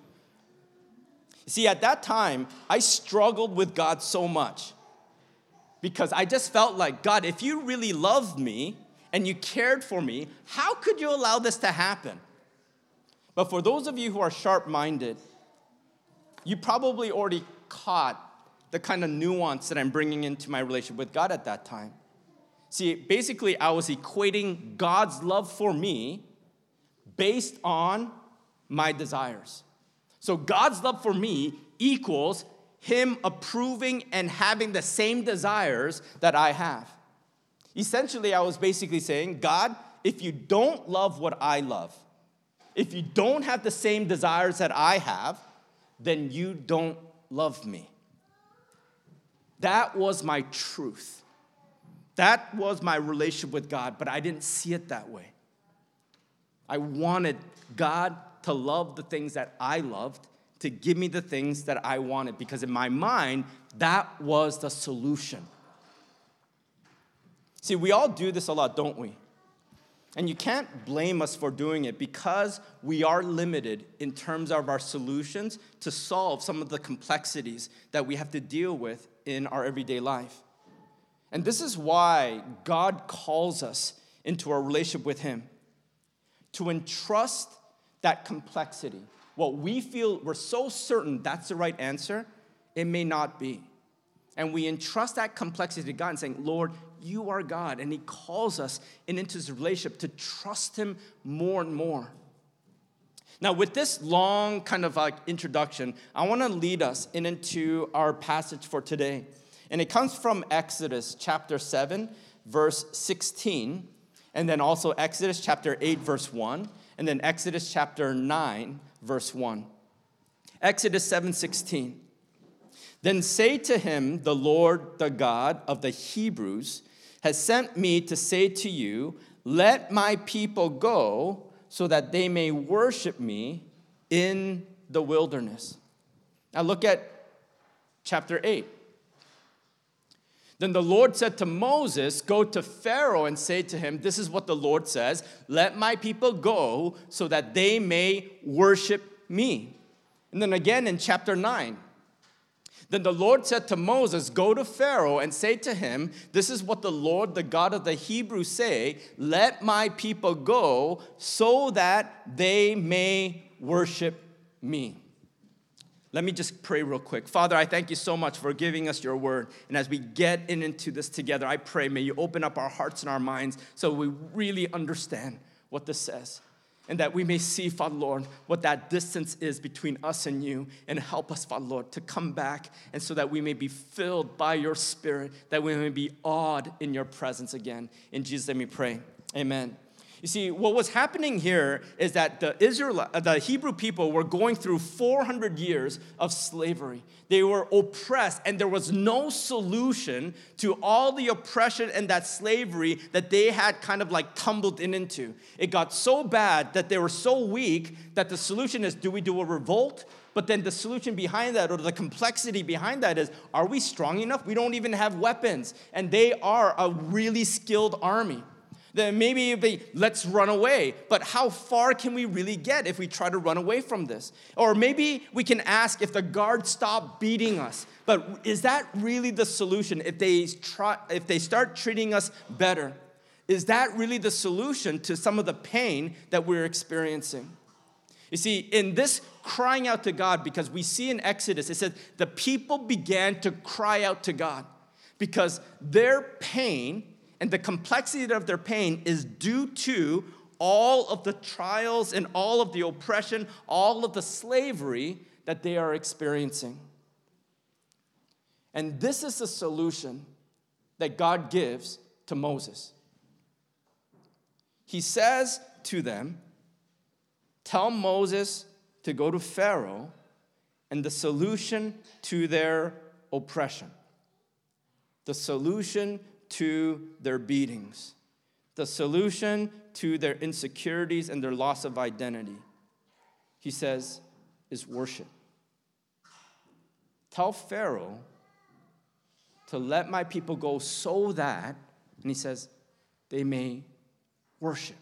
See, 1.46 1.68
at 1.68 1.82
that 1.82 2.02
time, 2.02 2.48
I 2.70 2.80
struggled 2.80 3.56
with 3.56 3.76
God 3.76 4.02
so 4.02 4.28
much 4.28 4.74
because 5.82 6.12
I 6.14 6.26
just 6.26 6.52
felt 6.52 6.76
like, 6.76 7.04
God, 7.04 7.26
if 7.26 7.42
you 7.42 7.62
really 7.62 7.94
loved 7.94 8.38
me 8.38 8.78
and 9.14 9.28
you 9.28 9.36
cared 9.36 9.84
for 9.84 10.02
me, 10.02 10.28
how 10.46 10.76
could 10.76 11.00
you 11.00 11.10
allow 11.14 11.40
this 11.40 11.58
to 11.58 11.68
happen? 11.68 12.20
But 13.36 13.50
for 13.50 13.62
those 13.62 13.88
of 13.88 13.98
you 13.98 14.12
who 14.12 14.20
are 14.20 14.32
sharp 14.32 14.68
minded, 14.68 15.18
you 16.44 16.58
probably 16.58 17.12
already 17.12 17.44
caught 17.70 18.26
the 18.72 18.80
kind 18.80 19.04
of 19.04 19.10
nuance 19.10 19.70
that 19.70 19.78
I'm 19.78 19.90
bringing 19.90 20.24
into 20.24 20.52
my 20.52 20.60
relationship 20.60 20.98
with 20.98 21.14
God 21.14 21.32
at 21.32 21.46
that 21.46 21.66
time. 21.66 21.94
See, 22.70 22.94
basically, 22.94 23.60
I 23.60 23.72
was 23.72 23.90
equating 23.90 24.78
God's 24.78 25.24
love 25.24 25.52
for 25.52 25.74
me 25.74 26.24
based 27.18 27.56
on 27.64 28.12
my 28.68 28.92
desires. 28.92 29.64
So, 30.20 30.38
God's 30.38 30.84
love 30.84 31.02
for 31.02 31.14
me 31.14 31.56
equals 31.80 32.46
him 32.80 33.18
approving 33.24 34.04
and 34.12 34.30
having 34.30 34.72
the 34.72 34.82
same 34.82 35.24
desires 35.24 36.02
that 36.22 36.36
I 36.36 36.52
have. 36.54 36.90
Essentially, 37.76 38.34
I 38.34 38.42
was 38.42 38.58
basically 38.58 39.00
saying, 39.00 39.40
God, 39.40 39.76
if 40.04 40.22
you 40.22 40.32
don't 40.32 40.90
love 40.90 41.20
what 41.20 41.38
I 41.42 41.60
love, 41.60 41.96
if 42.76 42.94
you 42.94 43.02
don't 43.02 43.44
have 43.44 43.64
the 43.64 43.72
same 43.72 44.08
desires 44.08 44.60
that 44.60 44.76
I 44.76 44.98
have, 45.00 45.38
then 46.00 46.32
you 46.32 46.54
don't 46.54 46.98
love 47.30 47.66
me. 47.66 47.90
That 49.60 49.96
was 49.96 50.24
my 50.24 50.42
truth. 50.52 51.22
That 52.16 52.56
was 52.56 52.82
my 52.82 52.96
relationship 52.96 53.52
with 53.52 53.70
God, 53.70 53.98
but 53.98 54.08
I 54.08 54.20
didn't 54.20 54.44
see 54.44 54.74
it 54.74 54.90
that 54.90 55.10
way. 55.10 55.32
I 56.68 56.78
wanted 56.78 57.38
God 57.76 58.16
to 58.44 58.54
love 58.54 58.96
the 58.96 59.04
things 59.04 59.34
that 59.34 59.56
I 59.60 59.80
loved 59.80 60.26
to 60.60 60.70
give 60.70 60.98
me 60.98 61.08
the 61.08 61.22
things 61.22 61.64
that 61.64 61.86
I 61.86 62.00
wanted 62.00 62.38
because 62.38 62.64
in 62.64 62.72
my 62.72 62.90
mind, 62.90 63.46
that 63.78 64.22
was 64.22 64.60
the 64.60 64.70
solution. 64.70 65.46
See, 67.62 67.76
we 67.76 67.92
all 67.92 68.10
do 68.10 68.32
this 68.32 68.48
a 68.48 68.54
lot, 68.54 68.76
don't 68.76 68.98
we? 68.98 69.16
And 70.16 70.28
you 70.28 70.36
can't 70.36 70.86
blame 70.86 71.22
us 71.22 71.36
for 71.36 71.52
doing 71.52 71.86
it 71.86 72.00
because 72.00 72.60
we 72.82 73.04
are 73.04 73.22
limited 73.22 73.86
in 74.00 74.12
terms 74.12 74.52
of 74.52 74.68
our 74.68 74.80
solutions 74.80 75.60
to 75.82 75.92
solve 75.92 76.44
some 76.44 76.62
of 76.62 76.70
the 76.70 76.80
complexities 76.80 77.70
that 77.92 78.06
we 78.08 78.16
have 78.16 78.32
to 78.32 78.40
deal 78.40 78.76
with 78.76 79.08
in 79.26 79.46
our 79.48 79.64
everyday 79.64 80.00
life. 80.00 80.36
And 81.32 81.46
this 81.46 81.62
is 81.62 81.78
why 81.78 82.42
God 82.64 83.04
calls 83.08 83.62
us 83.62 83.94
into 84.26 84.52
a 84.52 84.60
relationship 84.60 85.06
with 85.06 85.22
Him 85.22 85.44
to 86.54 86.70
entrust 86.70 87.50
that 88.02 88.26
complexity 88.26 89.04
what 89.40 89.56
we 89.56 89.80
feel 89.80 90.20
we're 90.20 90.34
so 90.34 90.68
certain 90.68 91.24
that's 91.24 91.48
the 91.48 91.56
right 91.56 91.80
answer, 91.80 92.26
it 92.76 92.84
may 92.84 93.06
not 93.06 93.40
be. 93.40 93.64
And 94.36 94.54
we 94.54 94.68
entrust 94.68 95.16
that 95.16 95.34
complexity 95.34 95.86
to 95.86 95.94
God 95.94 96.10
and 96.10 96.20
saying, 96.20 96.36
Lord, 96.40 96.74
you 97.02 97.30
are 97.30 97.42
God. 97.42 97.80
And 97.80 97.90
He 97.90 98.00
calls 98.00 98.60
us 98.60 98.82
into 99.08 99.38
this 99.38 99.50
relationship 99.50 99.98
to 100.00 100.10
trust 100.10 100.76
Him 100.76 100.98
more 101.24 101.62
and 101.62 101.74
more. 101.74 102.12
Now, 103.40 103.54
with 103.54 103.74
this 103.74 104.02
long 104.02 104.60
kind 104.60 104.84
of 104.84 104.98
like 104.98 105.16
introduction, 105.26 105.94
I 106.14 106.28
want 106.28 106.42
to 106.42 106.50
lead 106.50 106.82
us 106.82 107.08
in 107.14 107.26
into 107.26 107.90
our 107.94 108.12
passage 108.12 108.68
for 108.68 108.82
today. 108.82 109.26
And 109.72 109.80
it 109.80 109.90
comes 109.90 110.14
from 110.14 110.44
Exodus 110.52 111.16
chapter 111.18 111.60
7, 111.60 112.10
verse 112.46 112.86
16, 112.92 113.88
and 114.34 114.50
then 114.50 114.60
also 114.60 114.92
Exodus 114.92 115.40
chapter 115.40 115.78
8, 115.80 116.00
verse 116.00 116.34
1, 116.34 116.68
and 116.98 117.08
then 117.08 117.22
Exodus 117.24 117.72
chapter 117.72 118.14
9, 118.14 118.82
verse 119.02 119.34
1. 119.34 119.66
Exodus 120.62 121.08
7:16. 121.08 122.00
Then 123.02 123.22
say 123.22 123.58
to 123.60 123.78
him, 123.78 124.24
the 124.24 124.36
Lord, 124.36 125.00
the 125.00 125.10
God 125.10 125.62
of 125.68 125.82
the 125.82 125.90
Hebrews, 125.90 126.82
has 127.22 127.42
sent 127.42 127.78
me 127.78 128.02
to 128.02 128.16
say 128.16 128.50
to 128.50 128.70
you, 128.70 129.18
let 129.46 129.92
my 129.92 130.18
people 130.18 130.70
go 130.70 131.52
so 131.70 131.88
that 131.88 132.12
they 132.12 132.28
may 132.28 132.52
worship 132.52 133.20
me 133.20 133.64
in 134.10 134.66
the 134.90 135.02
wilderness. 135.02 135.78
Now 136.54 136.62
look 136.64 136.84
at 136.84 137.10
chapter 138.04 138.42
8. 138.44 138.66
Then 140.60 140.74
the 140.74 140.84
Lord 140.84 141.16
said 141.16 141.38
to 141.38 141.46
Moses, 141.46 142.22
Go 142.22 142.44
to 142.44 142.62
Pharaoh 142.62 143.26
and 143.26 143.40
say 143.40 143.62
to 143.64 143.78
him, 143.78 144.00
This 144.00 144.20
is 144.20 144.30
what 144.30 144.46
the 144.46 144.56
Lord 144.56 144.88
says 144.88 145.24
Let 145.48 145.78
my 145.78 145.96
people 145.96 146.34
go 146.34 146.96
so 147.08 147.28
that 147.30 147.54
they 147.54 147.80
may 147.80 148.30
worship 148.44 149.02
me. 149.30 149.78
And 150.32 150.42
then 150.42 150.54
again 150.54 150.86
in 150.86 150.98
chapter 150.98 151.36
9, 151.36 151.78
then 152.90 153.04
the 153.04 153.14
Lord 153.14 153.46
said 153.46 153.68
to 153.68 153.76
Moses, 153.76 154.30
Go 154.30 154.54
to 154.54 154.66
Pharaoh 154.66 155.20
and 155.20 155.34
say 155.34 155.56
to 155.58 155.74
him, 155.74 156.12
This 156.34 156.50
is 156.50 156.64
what 156.64 156.82
the 156.82 156.92
Lord, 156.92 157.36
the 157.36 157.44
God 157.44 157.74
of 157.74 157.86
the 157.86 157.94
Hebrews, 157.94 158.50
say, 158.50 158.98
Let 159.18 159.64
my 159.64 159.90
people 159.90 160.36
go 160.36 161.02
so 161.18 161.70
that 161.72 162.24
they 162.36 162.76
may 162.76 163.44
worship 163.60 164.22
me. 164.62 164.98
Let 166.12 166.24
me 166.24 166.32
just 166.32 166.64
pray 166.64 166.82
real 166.82 167.00
quick. 167.00 167.28
Father, 167.28 167.56
I 167.56 167.66
thank 167.66 167.92
you 167.92 167.96
so 167.96 168.18
much 168.18 168.38
for 168.38 168.52
giving 168.52 168.90
us 168.90 169.04
your 169.04 169.16
word. 169.16 169.50
And 169.68 169.78
as 169.78 169.88
we 169.88 170.00
get 170.00 170.50
in 170.50 170.64
into 170.64 170.92
this 170.92 171.08
together, 171.08 171.46
I 171.46 171.58
pray, 171.58 171.88
may 171.88 172.02
you 172.02 172.16
open 172.18 172.44
up 172.44 172.58
our 172.58 172.70
hearts 172.70 173.04
and 173.04 173.10
our 173.10 173.20
minds 173.20 173.58
so 173.76 173.94
we 173.94 174.08
really 174.34 174.72
understand 174.74 175.40
what 175.70 175.86
this 175.86 176.00
says. 176.00 176.42
And 176.88 177.00
that 177.00 177.14
we 177.14 177.24
may 177.24 177.38
see, 177.38 177.70
Father 177.70 177.94
Lord, 177.94 178.26
what 178.48 178.64
that 178.64 178.90
distance 178.90 179.38
is 179.40 179.60
between 179.60 180.00
us 180.04 180.26
and 180.26 180.44
you, 180.44 180.66
and 180.88 180.98
help 180.98 181.32
us, 181.32 181.46
Father 181.46 181.66
Lord, 181.66 181.92
to 181.92 182.02
come 182.02 182.32
back, 182.32 182.72
and 182.92 183.04
so 183.04 183.14
that 183.14 183.30
we 183.30 183.42
may 183.42 183.54
be 183.54 183.68
filled 183.68 184.36
by 184.40 184.56
your 184.56 184.74
Spirit, 184.74 185.32
that 185.52 185.62
we 185.62 185.76
may 185.76 185.90
be 185.90 186.10
awed 186.24 186.72
in 186.80 186.96
your 186.96 187.06
presence 187.06 187.54
again. 187.54 187.90
In 188.12 188.24
Jesus' 188.24 188.48
name 188.48 188.58
we 188.58 188.66
pray. 188.66 189.02
Amen. 189.36 189.78
You 190.22 190.28
see, 190.28 190.52
what 190.52 190.76
was 190.76 190.90
happening 190.90 191.40
here 191.40 191.82
is 191.98 192.12
that 192.12 192.40
the 192.40 192.62
Israel, 192.62 193.02
uh, 193.02 193.20
the 193.20 193.40
Hebrew 193.40 193.72
people 193.72 194.12
were 194.12 194.24
going 194.24 194.56
through 194.56 194.80
400 194.80 195.58
years 195.58 196.00
of 196.18 196.34
slavery. 196.34 197.04
They 197.30 197.44
were 197.44 197.68
oppressed, 197.72 198.42
and 198.46 198.60
there 198.60 198.68
was 198.68 198.92
no 198.92 199.30
solution 199.30 200.34
to 200.58 200.74
all 200.82 201.14
the 201.14 201.30
oppression 201.30 201.90
and 201.92 202.10
that 202.10 202.28
slavery 202.28 203.00
that 203.14 203.30
they 203.30 203.52
had 203.52 203.82
kind 203.82 204.02
of 204.02 204.12
like 204.12 204.36
tumbled 204.36 204.82
in 204.82 204.94
into. 204.94 205.34
It 205.58 205.68
got 205.68 205.94
so 205.94 206.24
bad 206.24 206.74
that 206.74 206.90
they 206.90 206.98
were 206.98 207.10
so 207.10 207.46
weak 207.46 207.96
that 208.16 208.30
the 208.30 208.38
solution 208.38 208.84
is 208.84 208.96
do 208.96 209.12
we 209.12 209.22
do 209.22 209.40
a 209.40 209.46
revolt? 209.46 210.06
But 210.34 210.48
then 210.48 210.64
the 210.64 210.72
solution 210.72 211.16
behind 211.16 211.56
that, 211.56 211.72
or 211.72 211.78
the 211.78 211.92
complexity 211.92 212.62
behind 212.62 213.04
that, 213.04 213.18
is 213.18 213.32
are 213.54 213.66
we 213.66 213.80
strong 213.80 214.20
enough? 214.20 214.46
We 214.46 214.54
don't 214.54 214.74
even 214.74 214.94
have 214.94 215.16
weapons. 215.16 215.74
And 215.94 216.12
they 216.12 216.34
are 216.42 216.76
a 216.78 216.90
really 216.90 217.44
skilled 217.44 218.00
army. 218.02 218.44
Then 218.94 219.18
maybe 219.18 219.56
be, 219.56 219.82
let's 219.94 220.26
run 220.26 220.50
away. 220.50 220.96
But 221.10 221.22
how 221.22 221.50
far 221.50 221.94
can 221.94 222.14
we 222.14 222.26
really 222.26 222.56
get 222.56 222.88
if 222.88 222.98
we 222.98 223.08
try 223.08 223.30
to 223.30 223.38
run 223.38 223.58
away 223.58 223.82
from 223.82 224.06
this? 224.06 224.32
Or 224.56 224.74
maybe 224.74 225.28
we 225.34 225.44
can 225.44 225.62
ask 225.62 226.02
if 226.02 226.12
the 226.12 226.22
guards 226.22 226.70
stop 226.70 227.20
beating 227.20 227.60
us. 227.60 227.86
But 228.06 228.42
is 228.44 228.62
that 228.64 228.88
really 228.96 229.32
the 229.32 229.46
solution? 229.46 230.02
If 230.04 230.18
they, 230.18 230.46
try, 230.48 230.98
if 231.10 231.28
they 231.28 231.40
start 231.40 231.76
treating 231.76 232.14
us 232.14 232.32
better, 232.50 232.94
is 233.48 233.66
that 233.66 233.96
really 233.96 234.18
the 234.18 234.32
solution 234.32 235.00
to 235.00 235.16
some 235.16 235.40
of 235.40 235.46
the 235.46 235.54
pain 235.54 236.16
that 236.30 236.46
we're 236.46 236.66
experiencing? 236.66 237.50
You 238.32 238.38
see, 238.38 238.60
in 238.60 238.96
this 238.96 239.22
crying 239.42 239.88
out 239.88 240.04
to 240.04 240.12
God, 240.12 240.44
because 240.44 240.70
we 240.70 240.84
see 240.84 241.10
in 241.10 241.20
Exodus, 241.22 241.70
it 241.70 241.76
says 241.76 241.94
the 242.18 242.28
people 242.28 242.78
began 242.78 243.40
to 243.42 243.52
cry 243.52 244.04
out 244.04 244.24
to 244.24 244.34
God 244.34 244.66
because 245.18 245.60
their 245.82 246.22
pain 246.40 247.04
and 247.40 247.52
the 247.52 247.60
complexity 247.60 248.32
of 248.34 248.46
their 248.46 248.58
pain 248.58 249.02
is 249.06 249.24
due 249.24 249.68
to 249.68 250.24
all 250.60 251.08
of 251.08 251.24
the 251.24 251.34
trials 251.34 252.14
and 252.14 252.28
all 252.34 252.62
of 252.62 252.74
the 252.74 252.82
oppression, 252.82 253.48
all 253.68 254.04
of 254.04 254.14
the 254.14 254.22
slavery 254.22 255.18
that 255.46 255.64
they 255.64 255.78
are 255.78 255.94
experiencing. 255.94 256.78
And 258.74 259.00
this 259.00 259.24
is 259.24 259.40
the 259.40 259.48
solution 259.48 260.26
that 260.98 261.18
God 261.18 261.50
gives 261.50 261.98
to 262.28 262.36
Moses. 262.36 262.92
He 264.86 265.02
says 265.02 265.62
to 265.84 266.02
them, 266.02 266.40
Tell 267.64 267.90
Moses 267.90 268.66
to 269.04 269.14
go 269.14 269.32
to 269.32 269.40
Pharaoh 269.40 270.12
and 270.92 271.04
the 271.04 271.12
solution 271.12 271.94
to 272.24 272.48
their 272.48 272.96
oppression, 273.32 273.92
the 275.26 275.34
solution 275.34 276.20
to 276.50 277.08
their 277.22 277.40
beatings, 277.40 278.16
the 278.76 278.86
solution 278.86 279.72
to 279.96 280.18
their 280.18 280.36
insecurities 280.36 281.30
and 281.30 281.44
their 281.44 281.52
loss 281.52 281.86
of 281.86 281.98
identity, 281.98 282.58
he 283.60 283.72
says, 283.72 284.22
is 284.70 284.88
worship. 284.88 285.28
Tell 287.32 287.52
Pharaoh 287.52 288.20
to 289.68 289.78
let 289.78 290.10
my 290.10 290.24
people 290.24 290.56
go 290.56 290.80
so 290.80 291.32
that, 291.34 291.76
and 292.22 292.26
he 292.30 292.34
says, 292.34 292.70
they 293.30 293.44
may 293.44 293.84
worship. 294.60 294.98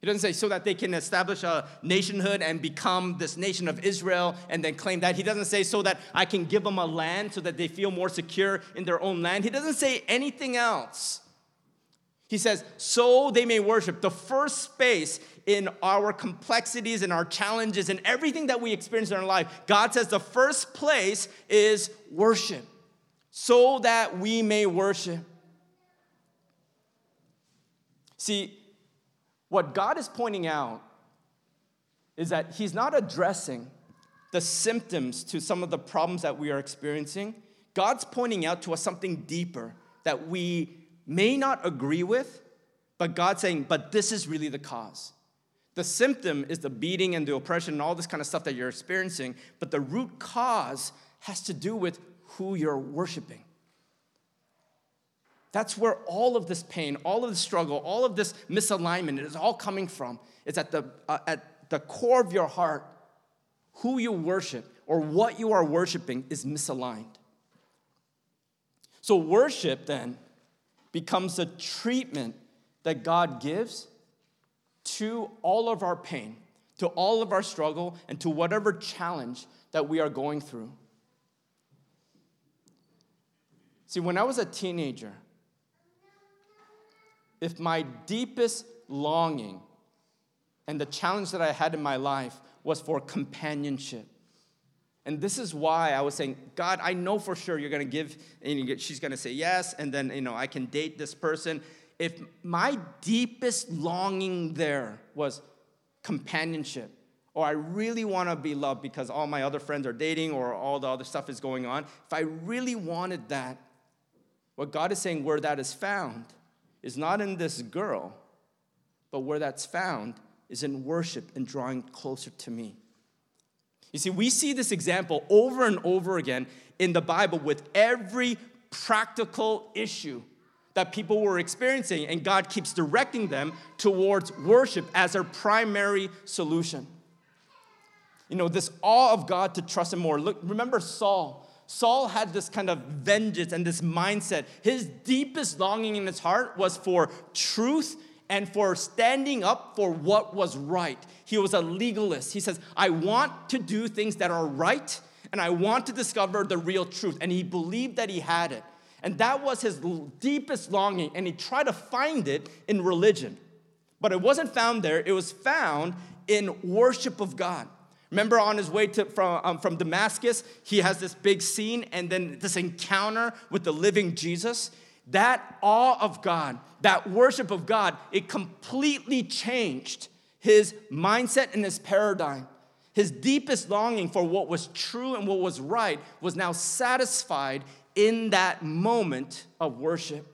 He 0.00 0.06
doesn't 0.06 0.20
say 0.20 0.32
so 0.32 0.48
that 0.48 0.64
they 0.64 0.72
can 0.72 0.94
establish 0.94 1.42
a 1.42 1.68
nationhood 1.82 2.40
and 2.40 2.62
become 2.62 3.18
this 3.18 3.36
nation 3.36 3.68
of 3.68 3.84
Israel 3.84 4.34
and 4.48 4.64
then 4.64 4.74
claim 4.74 5.00
that. 5.00 5.14
He 5.14 5.22
doesn't 5.22 5.44
say 5.44 5.62
so 5.62 5.82
that 5.82 6.00
I 6.14 6.24
can 6.24 6.46
give 6.46 6.64
them 6.64 6.78
a 6.78 6.86
land 6.86 7.34
so 7.34 7.42
that 7.42 7.58
they 7.58 7.68
feel 7.68 7.90
more 7.90 8.08
secure 8.08 8.62
in 8.74 8.84
their 8.84 9.00
own 9.02 9.20
land. 9.20 9.44
He 9.44 9.50
doesn't 9.50 9.74
say 9.74 10.02
anything 10.08 10.56
else. 10.56 11.20
He 12.28 12.38
says, 12.38 12.64
so 12.78 13.30
they 13.30 13.44
may 13.44 13.60
worship. 13.60 14.00
The 14.00 14.10
first 14.10 14.62
space 14.62 15.20
in 15.46 15.68
our 15.82 16.12
complexities 16.12 17.02
and 17.02 17.12
our 17.12 17.24
challenges 17.24 17.90
and 17.90 18.00
everything 18.04 18.46
that 18.46 18.60
we 18.60 18.72
experience 18.72 19.10
in 19.10 19.16
our 19.16 19.24
life, 19.24 19.62
God 19.66 19.92
says 19.92 20.06
the 20.08 20.20
first 20.20 20.72
place 20.72 21.28
is 21.48 21.90
worship, 22.10 22.64
so 23.32 23.80
that 23.80 24.18
we 24.18 24.42
may 24.42 24.64
worship. 24.64 25.18
See, 28.16 28.59
what 29.50 29.74
God 29.74 29.98
is 29.98 30.08
pointing 30.08 30.46
out 30.46 30.80
is 32.16 32.30
that 32.30 32.54
He's 32.54 32.72
not 32.72 32.96
addressing 32.96 33.66
the 34.32 34.40
symptoms 34.40 35.24
to 35.24 35.40
some 35.40 35.62
of 35.62 35.70
the 35.70 35.78
problems 35.78 36.22
that 36.22 36.38
we 36.38 36.50
are 36.50 36.58
experiencing. 36.58 37.34
God's 37.74 38.04
pointing 38.04 38.46
out 38.46 38.62
to 38.62 38.72
us 38.72 38.80
something 38.80 39.16
deeper 39.26 39.74
that 40.04 40.28
we 40.28 40.76
may 41.06 41.36
not 41.36 41.66
agree 41.66 42.04
with, 42.04 42.42
but 42.96 43.14
God's 43.16 43.40
saying, 43.40 43.66
but 43.68 43.92
this 43.92 44.12
is 44.12 44.28
really 44.28 44.48
the 44.48 44.58
cause. 44.58 45.12
The 45.74 45.84
symptom 45.84 46.46
is 46.48 46.60
the 46.60 46.70
beating 46.70 47.14
and 47.14 47.26
the 47.26 47.34
oppression 47.34 47.74
and 47.74 47.82
all 47.82 47.94
this 47.94 48.06
kind 48.06 48.20
of 48.20 48.26
stuff 48.26 48.44
that 48.44 48.54
you're 48.54 48.68
experiencing, 48.68 49.34
but 49.58 49.70
the 49.70 49.80
root 49.80 50.18
cause 50.18 50.92
has 51.20 51.40
to 51.42 51.54
do 51.54 51.74
with 51.74 51.98
who 52.22 52.54
you're 52.54 52.78
worshiping. 52.78 53.44
That's 55.52 55.76
where 55.76 55.94
all 56.06 56.36
of 56.36 56.46
this 56.46 56.62
pain, 56.62 56.96
all 57.02 57.24
of 57.24 57.30
the 57.30 57.36
struggle, 57.36 57.78
all 57.78 58.04
of 58.04 58.14
this 58.14 58.34
misalignment 58.48 59.18
is 59.18 59.34
all 59.34 59.54
coming 59.54 59.88
from. 59.88 60.20
It's 60.44 60.58
at 60.58 60.70
the, 60.70 60.84
uh, 61.08 61.18
at 61.26 61.68
the 61.70 61.80
core 61.80 62.20
of 62.20 62.32
your 62.32 62.46
heart. 62.46 62.86
Who 63.76 63.98
you 63.98 64.12
worship 64.12 64.64
or 64.86 65.00
what 65.00 65.38
you 65.40 65.52
are 65.52 65.64
worshiping 65.64 66.24
is 66.30 66.44
misaligned. 66.44 67.14
So, 69.00 69.16
worship 69.16 69.86
then 69.86 70.18
becomes 70.92 71.38
a 71.38 71.46
treatment 71.46 72.34
that 72.82 73.02
God 73.02 73.40
gives 73.40 73.86
to 74.84 75.30
all 75.42 75.70
of 75.70 75.82
our 75.82 75.96
pain, 75.96 76.36
to 76.78 76.88
all 76.88 77.22
of 77.22 77.32
our 77.32 77.42
struggle, 77.42 77.96
and 78.08 78.20
to 78.20 78.28
whatever 78.28 78.72
challenge 78.72 79.46
that 79.72 79.88
we 79.88 80.00
are 80.00 80.08
going 80.08 80.40
through. 80.40 80.70
See, 83.86 84.00
when 84.00 84.18
I 84.18 84.22
was 84.22 84.38
a 84.38 84.44
teenager, 84.44 85.12
if 87.40 87.58
my 87.58 87.82
deepest 88.06 88.66
longing 88.88 89.60
and 90.66 90.80
the 90.80 90.86
challenge 90.86 91.30
that 91.32 91.40
I 91.40 91.52
had 91.52 91.74
in 91.74 91.82
my 91.82 91.96
life 91.96 92.40
was 92.62 92.80
for 92.80 93.00
companionship. 93.00 94.06
And 95.06 95.20
this 95.20 95.38
is 95.38 95.54
why 95.54 95.92
I 95.92 96.02
was 96.02 96.14
saying, 96.14 96.36
God, 96.54 96.78
I 96.82 96.92
know 96.92 97.18
for 97.18 97.34
sure 97.34 97.58
you're 97.58 97.70
gonna 97.70 97.84
give, 97.84 98.16
and 98.42 98.80
she's 98.80 99.00
gonna 99.00 99.16
say 99.16 99.32
yes, 99.32 99.72
and 99.74 99.92
then, 99.92 100.10
you 100.14 100.20
know, 100.20 100.34
I 100.34 100.46
can 100.46 100.66
date 100.66 100.98
this 100.98 101.14
person. 101.14 101.62
If 101.98 102.20
my 102.42 102.78
deepest 103.00 103.70
longing 103.70 104.54
there 104.54 105.00
was 105.14 105.40
companionship, 106.02 106.90
or 107.32 107.46
I 107.46 107.52
really 107.52 108.04
wanna 108.04 108.36
be 108.36 108.54
loved 108.54 108.82
because 108.82 109.08
all 109.08 109.26
my 109.26 109.42
other 109.42 109.58
friends 109.58 109.86
are 109.86 109.92
dating 109.92 110.32
or 110.32 110.52
all 110.52 110.78
the 110.78 110.88
other 110.88 111.04
stuff 111.04 111.30
is 111.30 111.40
going 111.40 111.64
on, 111.64 111.84
if 111.84 112.12
I 112.12 112.20
really 112.20 112.74
wanted 112.74 113.28
that, 113.30 113.56
what 114.56 114.70
God 114.70 114.92
is 114.92 114.98
saying, 114.98 115.24
where 115.24 115.40
that 115.40 115.58
is 115.58 115.72
found, 115.72 116.26
is 116.82 116.96
not 116.96 117.20
in 117.20 117.36
this 117.36 117.62
girl, 117.62 118.14
but 119.10 119.20
where 119.20 119.38
that's 119.38 119.66
found 119.66 120.14
is 120.48 120.62
in 120.62 120.84
worship 120.84 121.30
and 121.36 121.46
drawing 121.46 121.82
closer 121.82 122.30
to 122.30 122.50
me. 122.50 122.76
You 123.92 123.98
see, 123.98 124.10
we 124.10 124.30
see 124.30 124.52
this 124.52 124.72
example 124.72 125.24
over 125.28 125.66
and 125.66 125.78
over 125.84 126.18
again 126.18 126.46
in 126.78 126.92
the 126.92 127.00
Bible 127.00 127.38
with 127.38 127.68
every 127.74 128.38
practical 128.70 129.70
issue 129.74 130.22
that 130.74 130.92
people 130.92 131.20
were 131.20 131.38
experiencing, 131.38 132.06
and 132.06 132.22
God 132.22 132.48
keeps 132.48 132.72
directing 132.72 133.26
them 133.26 133.52
towards 133.76 134.36
worship 134.38 134.86
as 134.94 135.12
their 135.12 135.24
primary 135.24 136.08
solution. 136.24 136.86
You 138.28 138.36
know, 138.36 138.48
this 138.48 138.70
awe 138.80 139.12
of 139.12 139.26
God 139.26 139.56
to 139.56 139.62
trust 139.62 139.92
Him 139.92 139.98
more. 139.98 140.20
Look, 140.20 140.38
remember 140.42 140.78
Saul. 140.78 141.49
Saul 141.72 142.08
had 142.08 142.32
this 142.32 142.48
kind 142.48 142.68
of 142.68 142.78
vengeance 142.78 143.52
and 143.52 143.64
this 143.64 143.80
mindset. 143.80 144.46
His 144.60 144.86
deepest 144.86 145.60
longing 145.60 145.94
in 145.94 146.04
his 146.04 146.18
heart 146.18 146.58
was 146.58 146.76
for 146.76 147.10
truth 147.32 147.96
and 148.28 148.52
for 148.52 148.74
standing 148.74 149.44
up 149.44 149.76
for 149.76 149.92
what 149.92 150.34
was 150.34 150.56
right. 150.56 150.98
He 151.24 151.38
was 151.38 151.54
a 151.54 151.60
legalist. 151.60 152.32
He 152.32 152.40
says, 152.40 152.58
I 152.76 152.90
want 152.90 153.48
to 153.50 153.60
do 153.60 153.86
things 153.86 154.16
that 154.16 154.32
are 154.32 154.46
right 154.46 155.00
and 155.30 155.40
I 155.40 155.50
want 155.50 155.86
to 155.86 155.92
discover 155.92 156.42
the 156.42 156.58
real 156.58 156.84
truth. 156.84 157.18
And 157.20 157.30
he 157.30 157.44
believed 157.44 157.94
that 157.98 158.10
he 158.10 158.18
had 158.18 158.50
it. 158.50 158.64
And 159.04 159.16
that 159.18 159.44
was 159.44 159.60
his 159.60 159.80
deepest 160.18 160.72
longing. 160.72 161.12
And 161.14 161.24
he 161.24 161.32
tried 161.32 161.68
to 161.68 161.72
find 161.72 162.26
it 162.26 162.48
in 162.66 162.82
religion. 162.82 163.38
But 164.00 164.10
it 164.10 164.20
wasn't 164.20 164.52
found 164.52 164.82
there, 164.82 165.04
it 165.06 165.12
was 165.12 165.30
found 165.30 165.94
in 166.26 166.52
worship 166.64 167.20
of 167.20 167.36
God. 167.36 167.68
Remember 168.10 168.40
on 168.40 168.56
his 168.56 168.68
way 168.68 168.86
to, 168.88 169.04
from, 169.04 169.40
um, 169.44 169.58
from 169.58 169.76
Damascus, 169.76 170.42
he 170.64 170.78
has 170.78 170.98
this 170.98 171.14
big 171.14 171.40
scene 171.42 171.84
and 171.92 172.10
then 172.10 172.38
this 172.40 172.56
encounter 172.56 173.32
with 173.50 173.64
the 173.64 173.72
living 173.72 174.14
Jesus. 174.14 174.72
That 175.08 175.58
awe 175.62 175.98
of 176.00 176.22
God, 176.22 176.58
that 176.82 177.08
worship 177.08 177.50
of 177.50 177.66
God, 177.66 177.96
it 178.12 178.28
completely 178.28 179.22
changed 179.22 180.08
his 180.38 180.74
mindset 180.90 181.54
and 181.54 181.64
his 181.64 181.78
paradigm. 181.78 182.48
His 182.92 183.10
deepest 183.10 183.70
longing 183.70 184.08
for 184.08 184.24
what 184.24 184.48
was 184.48 184.66
true 184.68 185.14
and 185.14 185.26
what 185.26 185.38
was 185.38 185.60
right 185.60 186.00
was 186.20 186.34
now 186.34 186.52
satisfied 186.52 187.64
in 187.94 188.30
that 188.30 188.64
moment 188.64 189.46
of 189.60 189.78
worship. 189.78 190.26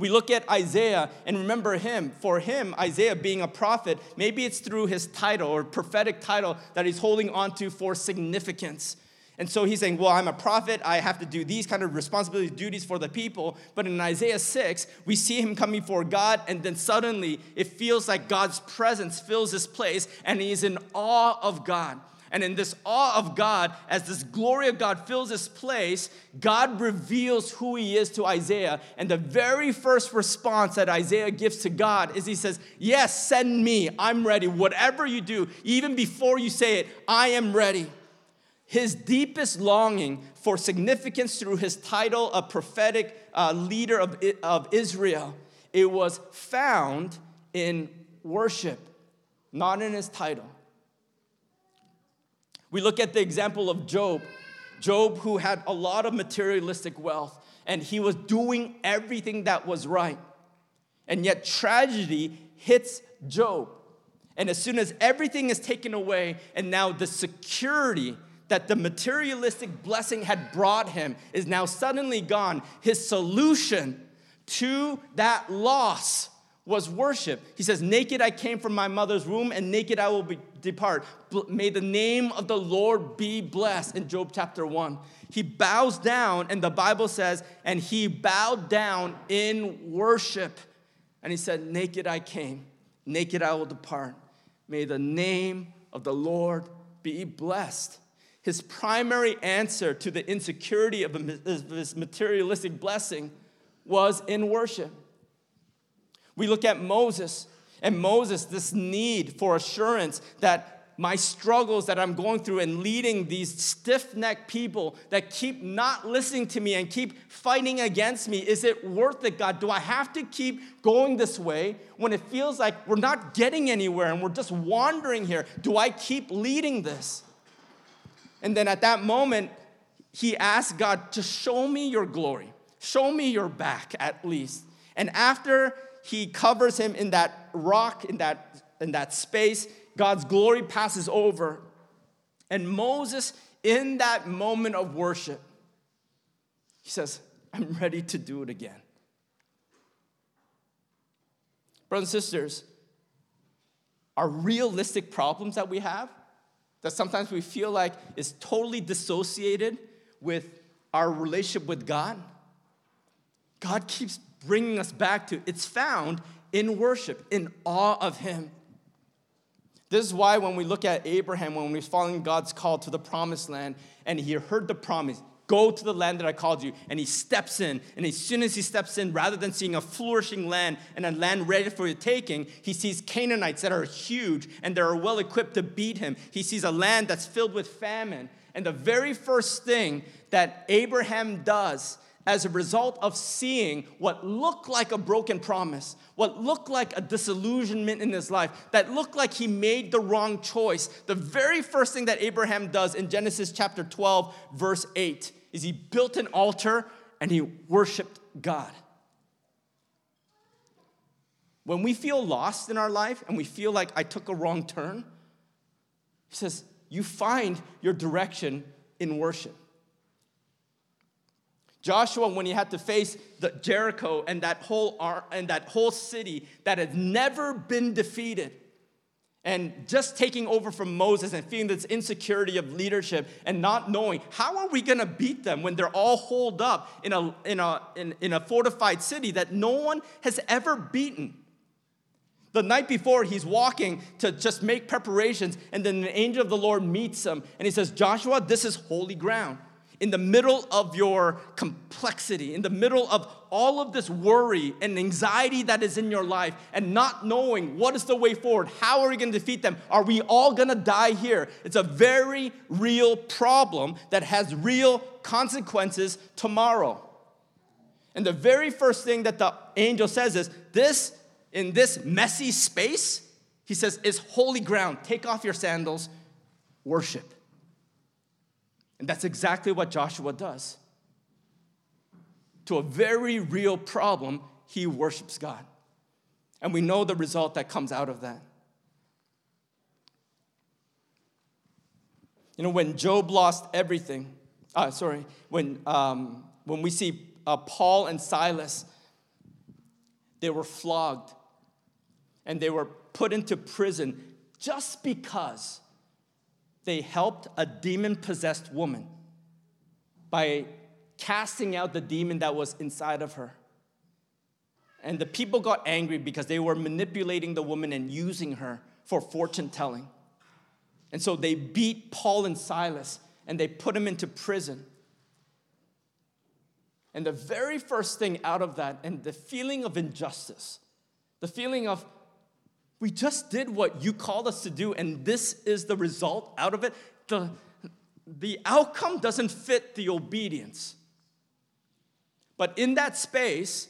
We 0.00 0.08
look 0.08 0.30
at 0.30 0.50
Isaiah 0.50 1.10
and 1.26 1.36
remember 1.36 1.74
him. 1.74 2.10
For 2.20 2.40
him, 2.40 2.74
Isaiah 2.78 3.14
being 3.14 3.42
a 3.42 3.48
prophet, 3.48 3.98
maybe 4.16 4.46
it's 4.46 4.58
through 4.58 4.86
his 4.86 5.06
title 5.08 5.50
or 5.50 5.62
prophetic 5.62 6.22
title 6.22 6.56
that 6.72 6.86
he's 6.86 6.98
holding 6.98 7.28
onto 7.28 7.68
for 7.68 7.94
significance. 7.94 8.96
And 9.38 9.48
so 9.48 9.64
he's 9.64 9.80
saying, 9.80 9.98
Well, 9.98 10.08
I'm 10.08 10.28
a 10.28 10.32
prophet. 10.32 10.80
I 10.84 10.98
have 10.98 11.18
to 11.20 11.26
do 11.26 11.44
these 11.44 11.66
kind 11.66 11.82
of 11.82 11.94
responsibilities, 11.94 12.50
duties 12.50 12.84
for 12.84 12.98
the 12.98 13.08
people. 13.08 13.58
But 13.74 13.86
in 13.86 14.00
Isaiah 14.00 14.38
6, 14.38 14.86
we 15.04 15.16
see 15.16 15.40
him 15.40 15.54
coming 15.54 15.80
before 15.80 16.04
God, 16.04 16.40
and 16.48 16.62
then 16.62 16.76
suddenly 16.76 17.38
it 17.54 17.66
feels 17.66 18.08
like 18.08 18.26
God's 18.26 18.60
presence 18.60 19.20
fills 19.20 19.52
this 19.52 19.66
place, 19.66 20.08
and 20.24 20.40
he's 20.40 20.64
in 20.64 20.78
awe 20.94 21.38
of 21.42 21.64
God. 21.64 22.00
And 22.32 22.44
in 22.44 22.54
this 22.54 22.76
awe 22.86 23.18
of 23.18 23.34
God, 23.34 23.74
as 23.88 24.04
this 24.06 24.22
glory 24.22 24.68
of 24.68 24.78
God 24.78 25.06
fills 25.06 25.30
this 25.30 25.48
place, 25.48 26.10
God 26.38 26.80
reveals 26.80 27.52
who 27.52 27.74
He 27.76 27.96
is 27.96 28.08
to 28.10 28.24
Isaiah. 28.24 28.80
And 28.96 29.08
the 29.08 29.16
very 29.16 29.72
first 29.72 30.12
response 30.12 30.76
that 30.76 30.88
Isaiah 30.88 31.32
gives 31.32 31.58
to 31.58 31.70
God 31.70 32.16
is 32.16 32.26
He 32.26 32.36
says, 32.36 32.60
Yes, 32.78 33.28
send 33.28 33.64
me. 33.64 33.90
I'm 33.98 34.26
ready. 34.26 34.46
Whatever 34.46 35.06
you 35.06 35.20
do, 35.20 35.48
even 35.64 35.96
before 35.96 36.38
you 36.38 36.50
say 36.50 36.80
it, 36.80 36.88
I 37.08 37.28
am 37.28 37.52
ready. 37.52 37.90
His 38.64 38.94
deepest 38.94 39.58
longing 39.58 40.22
for 40.34 40.56
significance 40.56 41.40
through 41.40 41.56
his 41.56 41.74
title 41.74 42.30
of 42.32 42.48
prophetic 42.50 43.28
uh, 43.34 43.50
leader 43.50 43.98
of, 43.98 44.22
of 44.44 44.68
Israel, 44.70 45.34
it 45.72 45.90
was 45.90 46.20
found 46.30 47.18
in 47.52 47.88
worship, 48.22 48.78
not 49.52 49.82
in 49.82 49.92
his 49.92 50.08
title. 50.08 50.48
We 52.70 52.80
look 52.80 53.00
at 53.00 53.12
the 53.12 53.20
example 53.20 53.70
of 53.70 53.86
Job. 53.86 54.22
Job, 54.80 55.18
who 55.18 55.36
had 55.36 55.62
a 55.66 55.72
lot 55.72 56.06
of 56.06 56.14
materialistic 56.14 56.98
wealth, 56.98 57.36
and 57.66 57.82
he 57.82 58.00
was 58.00 58.14
doing 58.14 58.76
everything 58.82 59.44
that 59.44 59.66
was 59.66 59.86
right. 59.86 60.18
And 61.06 61.24
yet, 61.24 61.44
tragedy 61.44 62.38
hits 62.56 63.02
Job. 63.26 63.68
And 64.36 64.48
as 64.48 64.62
soon 64.62 64.78
as 64.78 64.94
everything 65.00 65.50
is 65.50 65.58
taken 65.58 65.92
away, 65.92 66.36
and 66.54 66.70
now 66.70 66.92
the 66.92 67.06
security 67.06 68.16
that 68.48 68.68
the 68.68 68.76
materialistic 68.76 69.82
blessing 69.82 70.22
had 70.22 70.50
brought 70.52 70.88
him 70.88 71.16
is 71.32 71.46
now 71.46 71.66
suddenly 71.66 72.20
gone, 72.20 72.62
his 72.80 73.06
solution 73.06 74.08
to 74.46 74.98
that 75.16 75.50
loss 75.50 76.30
was 76.64 76.88
worship. 76.88 77.40
He 77.56 77.62
says, 77.62 77.82
Naked 77.82 78.20
I 78.20 78.30
came 78.30 78.58
from 78.58 78.74
my 78.74 78.88
mother's 78.88 79.26
womb, 79.26 79.52
and 79.52 79.70
naked 79.70 79.98
I 79.98 80.08
will 80.08 80.22
be, 80.22 80.38
depart. 80.60 81.04
May 81.48 81.70
the 81.70 81.80
name 81.80 82.32
of 82.32 82.48
the 82.48 82.56
Lord 82.56 83.16
be 83.16 83.40
blessed. 83.40 83.96
In 83.96 84.08
Job 84.08 84.30
chapter 84.32 84.66
1, 84.66 84.98
he 85.30 85.42
bows 85.42 85.98
down, 85.98 86.46
and 86.50 86.62
the 86.62 86.70
Bible 86.70 87.08
says, 87.08 87.42
and 87.64 87.80
he 87.80 88.06
bowed 88.06 88.68
down 88.68 89.16
in 89.28 89.90
worship. 89.90 90.58
And 91.22 91.30
he 91.30 91.36
said, 91.36 91.66
Naked 91.66 92.06
I 92.06 92.20
came, 92.20 92.66
naked 93.06 93.42
I 93.42 93.54
will 93.54 93.66
depart. 93.66 94.14
May 94.68 94.84
the 94.84 94.98
name 94.98 95.74
of 95.92 96.04
the 96.04 96.14
Lord 96.14 96.68
be 97.02 97.24
blessed. 97.24 97.98
His 98.42 98.62
primary 98.62 99.36
answer 99.42 99.92
to 99.94 100.10
the 100.10 100.28
insecurity 100.28 101.02
of 101.02 101.14
his 101.14 101.94
materialistic 101.94 102.80
blessing 102.80 103.30
was 103.84 104.22
in 104.26 104.48
worship. 104.48 104.90
We 106.36 106.46
look 106.46 106.64
at 106.64 106.80
Moses, 106.80 107.46
and 107.82 107.98
Moses, 107.98 108.44
this 108.44 108.72
need 108.72 109.38
for 109.38 109.56
assurance 109.56 110.20
that 110.40 110.80
my 111.00 111.16
struggles 111.16 111.86
that 111.86 111.98
I'm 111.98 112.12
going 112.12 112.40
through 112.40 112.58
and 112.58 112.80
leading 112.80 113.26
these 113.26 113.58
stiff 113.58 114.14
necked 114.14 114.48
people 114.48 114.96
that 115.08 115.30
keep 115.30 115.62
not 115.62 116.06
listening 116.06 116.46
to 116.48 116.60
me 116.60 116.74
and 116.74 116.90
keep 116.90 117.30
fighting 117.30 117.80
against 117.80 118.28
me, 118.28 118.40
is 118.40 118.64
it 118.64 118.86
worth 118.86 119.24
it, 119.24 119.38
God? 119.38 119.60
Do 119.60 119.70
I 119.70 119.78
have 119.78 120.12
to 120.12 120.24
keep 120.24 120.82
going 120.82 121.16
this 121.16 121.38
way 121.38 121.76
when 121.96 122.12
it 122.12 122.20
feels 122.24 122.58
like 122.58 122.86
we're 122.86 122.96
not 122.96 123.32
getting 123.32 123.70
anywhere 123.70 124.12
and 124.12 124.20
we're 124.20 124.28
just 124.28 124.52
wandering 124.52 125.24
here? 125.24 125.46
Do 125.62 125.78
I 125.78 125.88
keep 125.88 126.30
leading 126.30 126.82
this? 126.82 127.22
And 128.42 128.54
then 128.54 128.68
at 128.68 128.82
that 128.82 129.02
moment, 129.02 129.50
he 130.12 130.36
asked 130.36 130.76
God 130.76 131.12
to 131.12 131.22
show 131.22 131.66
me 131.66 131.88
your 131.88 132.04
glory, 132.04 132.52
show 132.78 133.10
me 133.10 133.30
your 133.30 133.48
back 133.48 133.94
at 133.98 134.22
least. 134.22 134.64
And 135.00 135.08
after 135.16 135.74
he 136.04 136.26
covers 136.26 136.76
him 136.76 136.94
in 136.94 137.10
that 137.10 137.48
rock, 137.54 138.04
in 138.04 138.18
that, 138.18 138.62
in 138.82 138.92
that 138.92 139.14
space. 139.14 139.66
God's 139.96 140.26
glory 140.26 140.62
passes 140.62 141.08
over. 141.08 141.62
And 142.50 142.68
Moses, 142.68 143.32
in 143.62 143.96
that 143.96 144.28
moment 144.28 144.74
of 144.74 144.94
worship, 144.94 145.40
he 146.82 146.90
says, 146.90 147.18
I'm 147.54 147.78
ready 147.80 148.02
to 148.02 148.18
do 148.18 148.42
it 148.42 148.50
again. 148.50 148.82
Brothers 151.88 152.12
and 152.12 152.22
sisters, 152.22 152.64
our 154.18 154.28
realistic 154.28 155.10
problems 155.10 155.54
that 155.54 155.70
we 155.70 155.78
have, 155.78 156.10
that 156.82 156.92
sometimes 156.92 157.30
we 157.30 157.40
feel 157.40 157.70
like 157.70 157.94
is 158.16 158.34
totally 158.38 158.82
dissociated 158.82 159.78
with 160.20 160.60
our 160.92 161.10
relationship 161.10 161.66
with 161.66 161.86
God, 161.86 162.22
God 163.60 163.86
keeps 163.86 164.18
bringing 164.46 164.78
us 164.78 164.92
back 164.92 165.26
to. 165.28 165.40
It's 165.46 165.66
found 165.66 166.20
in 166.52 166.78
worship, 166.78 167.26
in 167.30 167.52
awe 167.64 167.96
of 168.00 168.18
Him. 168.18 168.50
This 169.90 170.06
is 170.06 170.14
why 170.14 170.38
when 170.38 170.54
we 170.54 170.64
look 170.64 170.84
at 170.84 171.04
Abraham, 171.04 171.56
when 171.56 171.74
he's 171.74 171.88
following 171.88 172.22
God's 172.22 172.52
call 172.52 172.78
to 172.78 172.90
the 172.90 172.98
promised 172.98 173.50
land, 173.50 173.74
and 174.06 174.20
he 174.20 174.34
heard 174.34 174.68
the 174.68 174.74
promise, 174.74 175.20
go 175.48 175.72
to 175.72 175.84
the 175.84 175.92
land 175.92 176.20
that 176.20 176.28
I 176.28 176.32
called 176.32 176.62
you, 176.62 176.72
and 176.88 176.96
he 177.00 177.04
steps 177.04 177.58
in, 177.58 177.80
and 177.96 178.06
as 178.06 178.16
soon 178.16 178.44
as 178.44 178.54
he 178.54 178.62
steps 178.62 178.98
in, 178.98 179.12
rather 179.12 179.36
than 179.36 179.52
seeing 179.52 179.74
a 179.74 179.80
flourishing 179.80 180.48
land 180.48 180.78
and 180.94 181.04
a 181.04 181.10
land 181.10 181.48
ready 181.48 181.68
for 181.70 181.88
the 181.88 181.94
taking, 181.94 182.46
he 182.62 182.72
sees 182.72 183.00
Canaanites 183.00 183.62
that 183.62 183.72
are 183.72 183.82
huge 183.82 184.48
and 184.62 184.76
they 184.76 184.80
are 184.80 184.94
well 184.94 185.18
equipped 185.18 185.54
to 185.54 185.62
beat 185.64 185.98
him. 185.98 186.16
He 186.30 186.44
sees 186.44 186.62
a 186.62 186.70
land 186.70 187.08
that's 187.08 187.26
filled 187.26 187.52
with 187.52 187.66
famine. 187.66 188.28
And 188.54 188.64
the 188.64 188.72
very 188.72 189.12
first 189.12 189.64
thing 189.64 190.02
that 190.30 190.64
Abraham 190.68 191.42
does 191.42 191.98
as 192.26 192.44
a 192.44 192.50
result 192.50 192.98
of 193.00 193.16
seeing 193.16 193.84
what 193.98 194.26
looked 194.26 194.68
like 194.68 194.92
a 194.92 194.98
broken 194.98 195.40
promise, 195.40 195.96
what 196.16 196.42
looked 196.42 196.68
like 196.68 196.96
a 196.96 197.00
disillusionment 197.00 198.02
in 198.02 198.12
his 198.12 198.30
life, 198.30 198.50
that 198.72 198.90
looked 198.92 199.16
like 199.16 199.32
he 199.32 199.46
made 199.46 199.90
the 199.90 200.00
wrong 200.00 200.40
choice, 200.40 200.86
the 201.06 201.14
very 201.14 201.62
first 201.62 201.94
thing 201.94 202.04
that 202.04 202.22
Abraham 202.22 202.68
does 202.68 202.94
in 202.94 203.08
Genesis 203.08 203.52
chapter 203.52 203.82
12, 203.82 204.34
verse 204.54 204.86
8, 204.96 205.32
is 205.52 205.62
he 205.62 205.72
built 205.72 206.16
an 206.16 206.26
altar 206.28 206.86
and 207.20 207.30
he 207.30 207.40
worshiped 207.40 208.20
God. 208.40 208.70
When 211.64 211.82
we 211.82 211.94
feel 211.94 212.24
lost 212.24 212.68
in 212.70 212.76
our 212.76 212.90
life 212.90 213.24
and 213.28 213.36
we 213.36 213.44
feel 213.44 213.72
like 213.72 213.90
I 213.96 214.02
took 214.02 214.28
a 214.28 214.34
wrong 214.34 214.66
turn, 214.66 215.04
he 216.28 216.36
says, 216.36 216.64
you 216.88 217.02
find 217.02 217.60
your 217.80 217.92
direction 217.92 218.64
in 218.98 219.18
worship. 219.18 219.56
Joshua, 221.82 222.28
when 222.28 222.46
he 222.46 222.52
had 222.52 222.70
to 222.72 222.78
face 222.78 223.16
the 223.38 223.50
Jericho 223.62 224.22
and 224.26 224.42
that 224.42 224.58
whole 224.58 224.96
and 225.32 225.48
that 225.48 225.68
whole 225.68 225.90
city 225.90 226.46
that 226.64 226.78
had 226.78 226.94
never 226.94 227.54
been 227.54 227.94
defeated, 227.94 228.52
and 229.44 229.72
just 229.88 230.18
taking 230.18 230.46
over 230.46 230.70
from 230.70 230.96
Moses 230.96 231.32
and 231.32 231.44
feeling 231.46 231.68
this 231.68 231.86
insecurity 231.86 232.58
of 232.58 232.72
leadership 232.74 233.26
and 233.46 233.62
not 233.62 233.90
knowing 233.90 234.20
how 234.30 234.58
are 234.58 234.68
we 234.68 234.82
going 234.82 234.98
to 234.98 235.06
beat 235.06 235.44
them 235.44 235.62
when 235.62 235.76
they're 235.76 235.88
all 235.88 236.18
holed 236.18 236.60
up 236.60 236.90
in 237.02 237.14
a, 237.14 237.34
in, 237.46 237.58
a, 237.58 237.80
in, 237.96 238.14
in 238.20 238.32
a 238.34 238.40
fortified 238.40 239.02
city 239.02 239.30
that 239.30 239.52
no 239.52 239.70
one 239.70 240.02
has 240.20 240.40
ever 240.46 240.76
beaten. 240.76 241.34
The 242.52 242.62
night 242.62 242.86
before, 242.88 243.24
he's 243.24 243.46
walking 243.46 244.02
to 244.18 244.32
just 244.32 244.62
make 244.62 244.88
preparations, 244.88 245.56
and 245.72 245.84
then 245.84 246.02
the 246.02 246.18
angel 246.18 246.42
of 246.42 246.50
the 246.50 246.56
Lord 246.56 246.82
meets 246.82 247.24
him 247.24 247.42
and 247.58 247.64
he 247.64 247.70
says, 247.70 247.90
Joshua, 247.90 248.42
this 248.42 248.66
is 248.66 248.74
holy 248.74 249.14
ground 249.14 249.56
in 250.00 250.10
the 250.10 250.18
middle 250.18 250.66
of 250.70 250.96
your 250.96 251.34
complexity, 251.56 252.54
in 252.54 252.62
the 252.62 252.70
middle 252.70 253.06
of 253.10 253.28
all 253.50 253.80
of 253.80 253.92
this 253.92 254.08
worry 254.08 254.74
and 254.80 254.98
anxiety 254.98 255.62
that 255.64 255.82
is 255.82 255.98
in 255.98 256.10
your 256.10 256.24
life, 256.24 256.54
and 256.72 256.94
not 256.94 257.26
knowing 257.26 257.78
what 257.78 257.94
is 257.94 258.04
the 258.04 258.16
way 258.16 258.32
forward, 258.32 258.68
how 258.80 259.02
are 259.02 259.10
we 259.10 259.16
going 259.18 259.30
to 259.30 259.38
defeat 259.38 259.60
them? 259.60 259.76
Are 259.90 260.02
we 260.02 260.22
all 260.22 260.54
going 260.54 260.70
to 260.70 260.74
die 260.74 261.12
here? 261.12 261.48
It's 261.64 261.76
a 261.76 261.82
very 261.82 262.50
real 262.70 263.14
problem 263.16 263.96
that 264.08 264.22
has 264.22 264.54
real 264.54 265.00
consequences 265.22 266.16
tomorrow. 266.34 267.06
And 268.14 268.24
the 268.24 268.32
very 268.32 268.70
first 268.70 269.04
thing 269.04 269.24
that 269.24 269.38
the 269.38 269.52
angel 269.76 270.08
says 270.08 270.34
is 270.34 270.50
this, 270.72 271.12
in 271.52 271.72
this 271.72 272.02
messy 272.04 272.52
space, 272.52 273.26
he 273.66 273.74
says, 273.74 274.00
is 274.02 274.18
holy 274.18 274.60
ground. 274.60 274.98
Take 275.02 275.26
off 275.26 275.44
your 275.44 275.54
sandals, 275.54 276.08
worship. 276.84 277.34
And 279.00 279.08
that's 279.08 279.24
exactly 279.24 279.72
what 279.72 279.90
Joshua 279.90 280.34
does. 280.34 280.76
To 282.66 282.76
a 282.76 282.82
very 282.82 283.40
real 283.40 283.78
problem, 283.78 284.42
he 284.66 284.86
worships 284.86 285.38
God. 285.38 285.64
And 286.60 286.74
we 286.74 286.82
know 286.82 287.04
the 287.04 287.16
result 287.16 287.54
that 287.54 287.70
comes 287.70 287.92
out 287.92 288.10
of 288.10 288.20
that. 288.20 288.42
You 292.58 292.64
know, 292.64 292.70
when 292.70 292.98
Job 292.98 293.30
lost 293.30 293.64
everything, 293.72 294.34
uh, 294.74 294.90
sorry, 294.90 295.24
when, 295.48 295.80
um, 295.86 296.44
when 296.64 296.82
we 296.82 296.90
see 296.90 297.26
uh, 297.46 297.56
Paul 297.56 298.06
and 298.06 298.20
Silas, 298.20 298.84
they 300.40 300.50
were 300.50 300.62
flogged 300.62 301.32
and 302.44 302.60
they 302.60 302.68
were 302.68 302.84
put 302.84 303.32
into 303.32 303.56
prison 303.56 304.22
just 304.58 305.02
because 305.02 305.80
they 306.84 307.00
helped 307.00 307.48
a 307.56 307.66
demon 307.66 308.16
possessed 308.16 308.72
woman 308.72 309.06
by 310.30 310.64
casting 311.18 311.76
out 311.76 311.92
the 311.92 312.00
demon 312.00 312.38
that 312.38 312.54
was 312.54 312.74
inside 312.78 313.22
of 313.22 313.34
her. 313.34 313.54
And 315.02 315.18
the 315.18 315.26
people 315.26 315.60
got 315.60 315.86
angry 315.86 316.18
because 316.18 316.46
they 316.46 316.58
were 316.58 316.74
manipulating 316.74 317.54
the 317.54 317.62
woman 317.62 317.92
and 317.92 318.10
using 318.10 318.52
her 318.56 318.80
for 319.04 319.20
fortune 319.20 319.68
telling. 319.68 320.08
And 321.12 321.20
so 321.20 321.36
they 321.36 321.54
beat 321.54 322.10
Paul 322.10 322.46
and 322.46 322.56
Silas 322.56 323.18
and 323.46 323.58
they 323.58 323.68
put 323.68 323.94
them 323.94 324.06
into 324.06 324.26
prison. 324.26 324.86
And 327.12 327.26
the 327.26 327.32
very 327.32 327.78
first 327.78 328.18
thing 328.18 328.38
out 328.44 328.62
of 328.62 328.76
that, 328.76 328.98
and 329.02 329.24
the 329.24 329.32
feeling 329.32 329.84
of 329.84 329.96
injustice, 329.96 330.78
the 331.40 331.48
feeling 331.48 331.88
of, 331.88 332.04
we 333.00 333.10
just 333.10 333.50
did 333.50 333.70
what 333.70 334.02
you 334.02 334.12
called 334.12 334.46
us 334.46 334.62
to 334.62 334.70
do, 334.70 334.92
and 334.92 335.24
this 335.24 335.54
is 335.64 335.86
the 335.86 335.96
result 335.96 336.52
out 336.58 336.74
of 336.74 336.84
it. 336.84 336.94
The, 337.28 337.50
the 338.26 338.60
outcome 338.66 339.18
doesn't 339.18 339.50
fit 339.50 339.94
the 339.94 340.10
obedience. 340.10 340.96
But 342.58 342.76
in 342.76 342.94
that 342.94 343.16
space, 343.16 343.88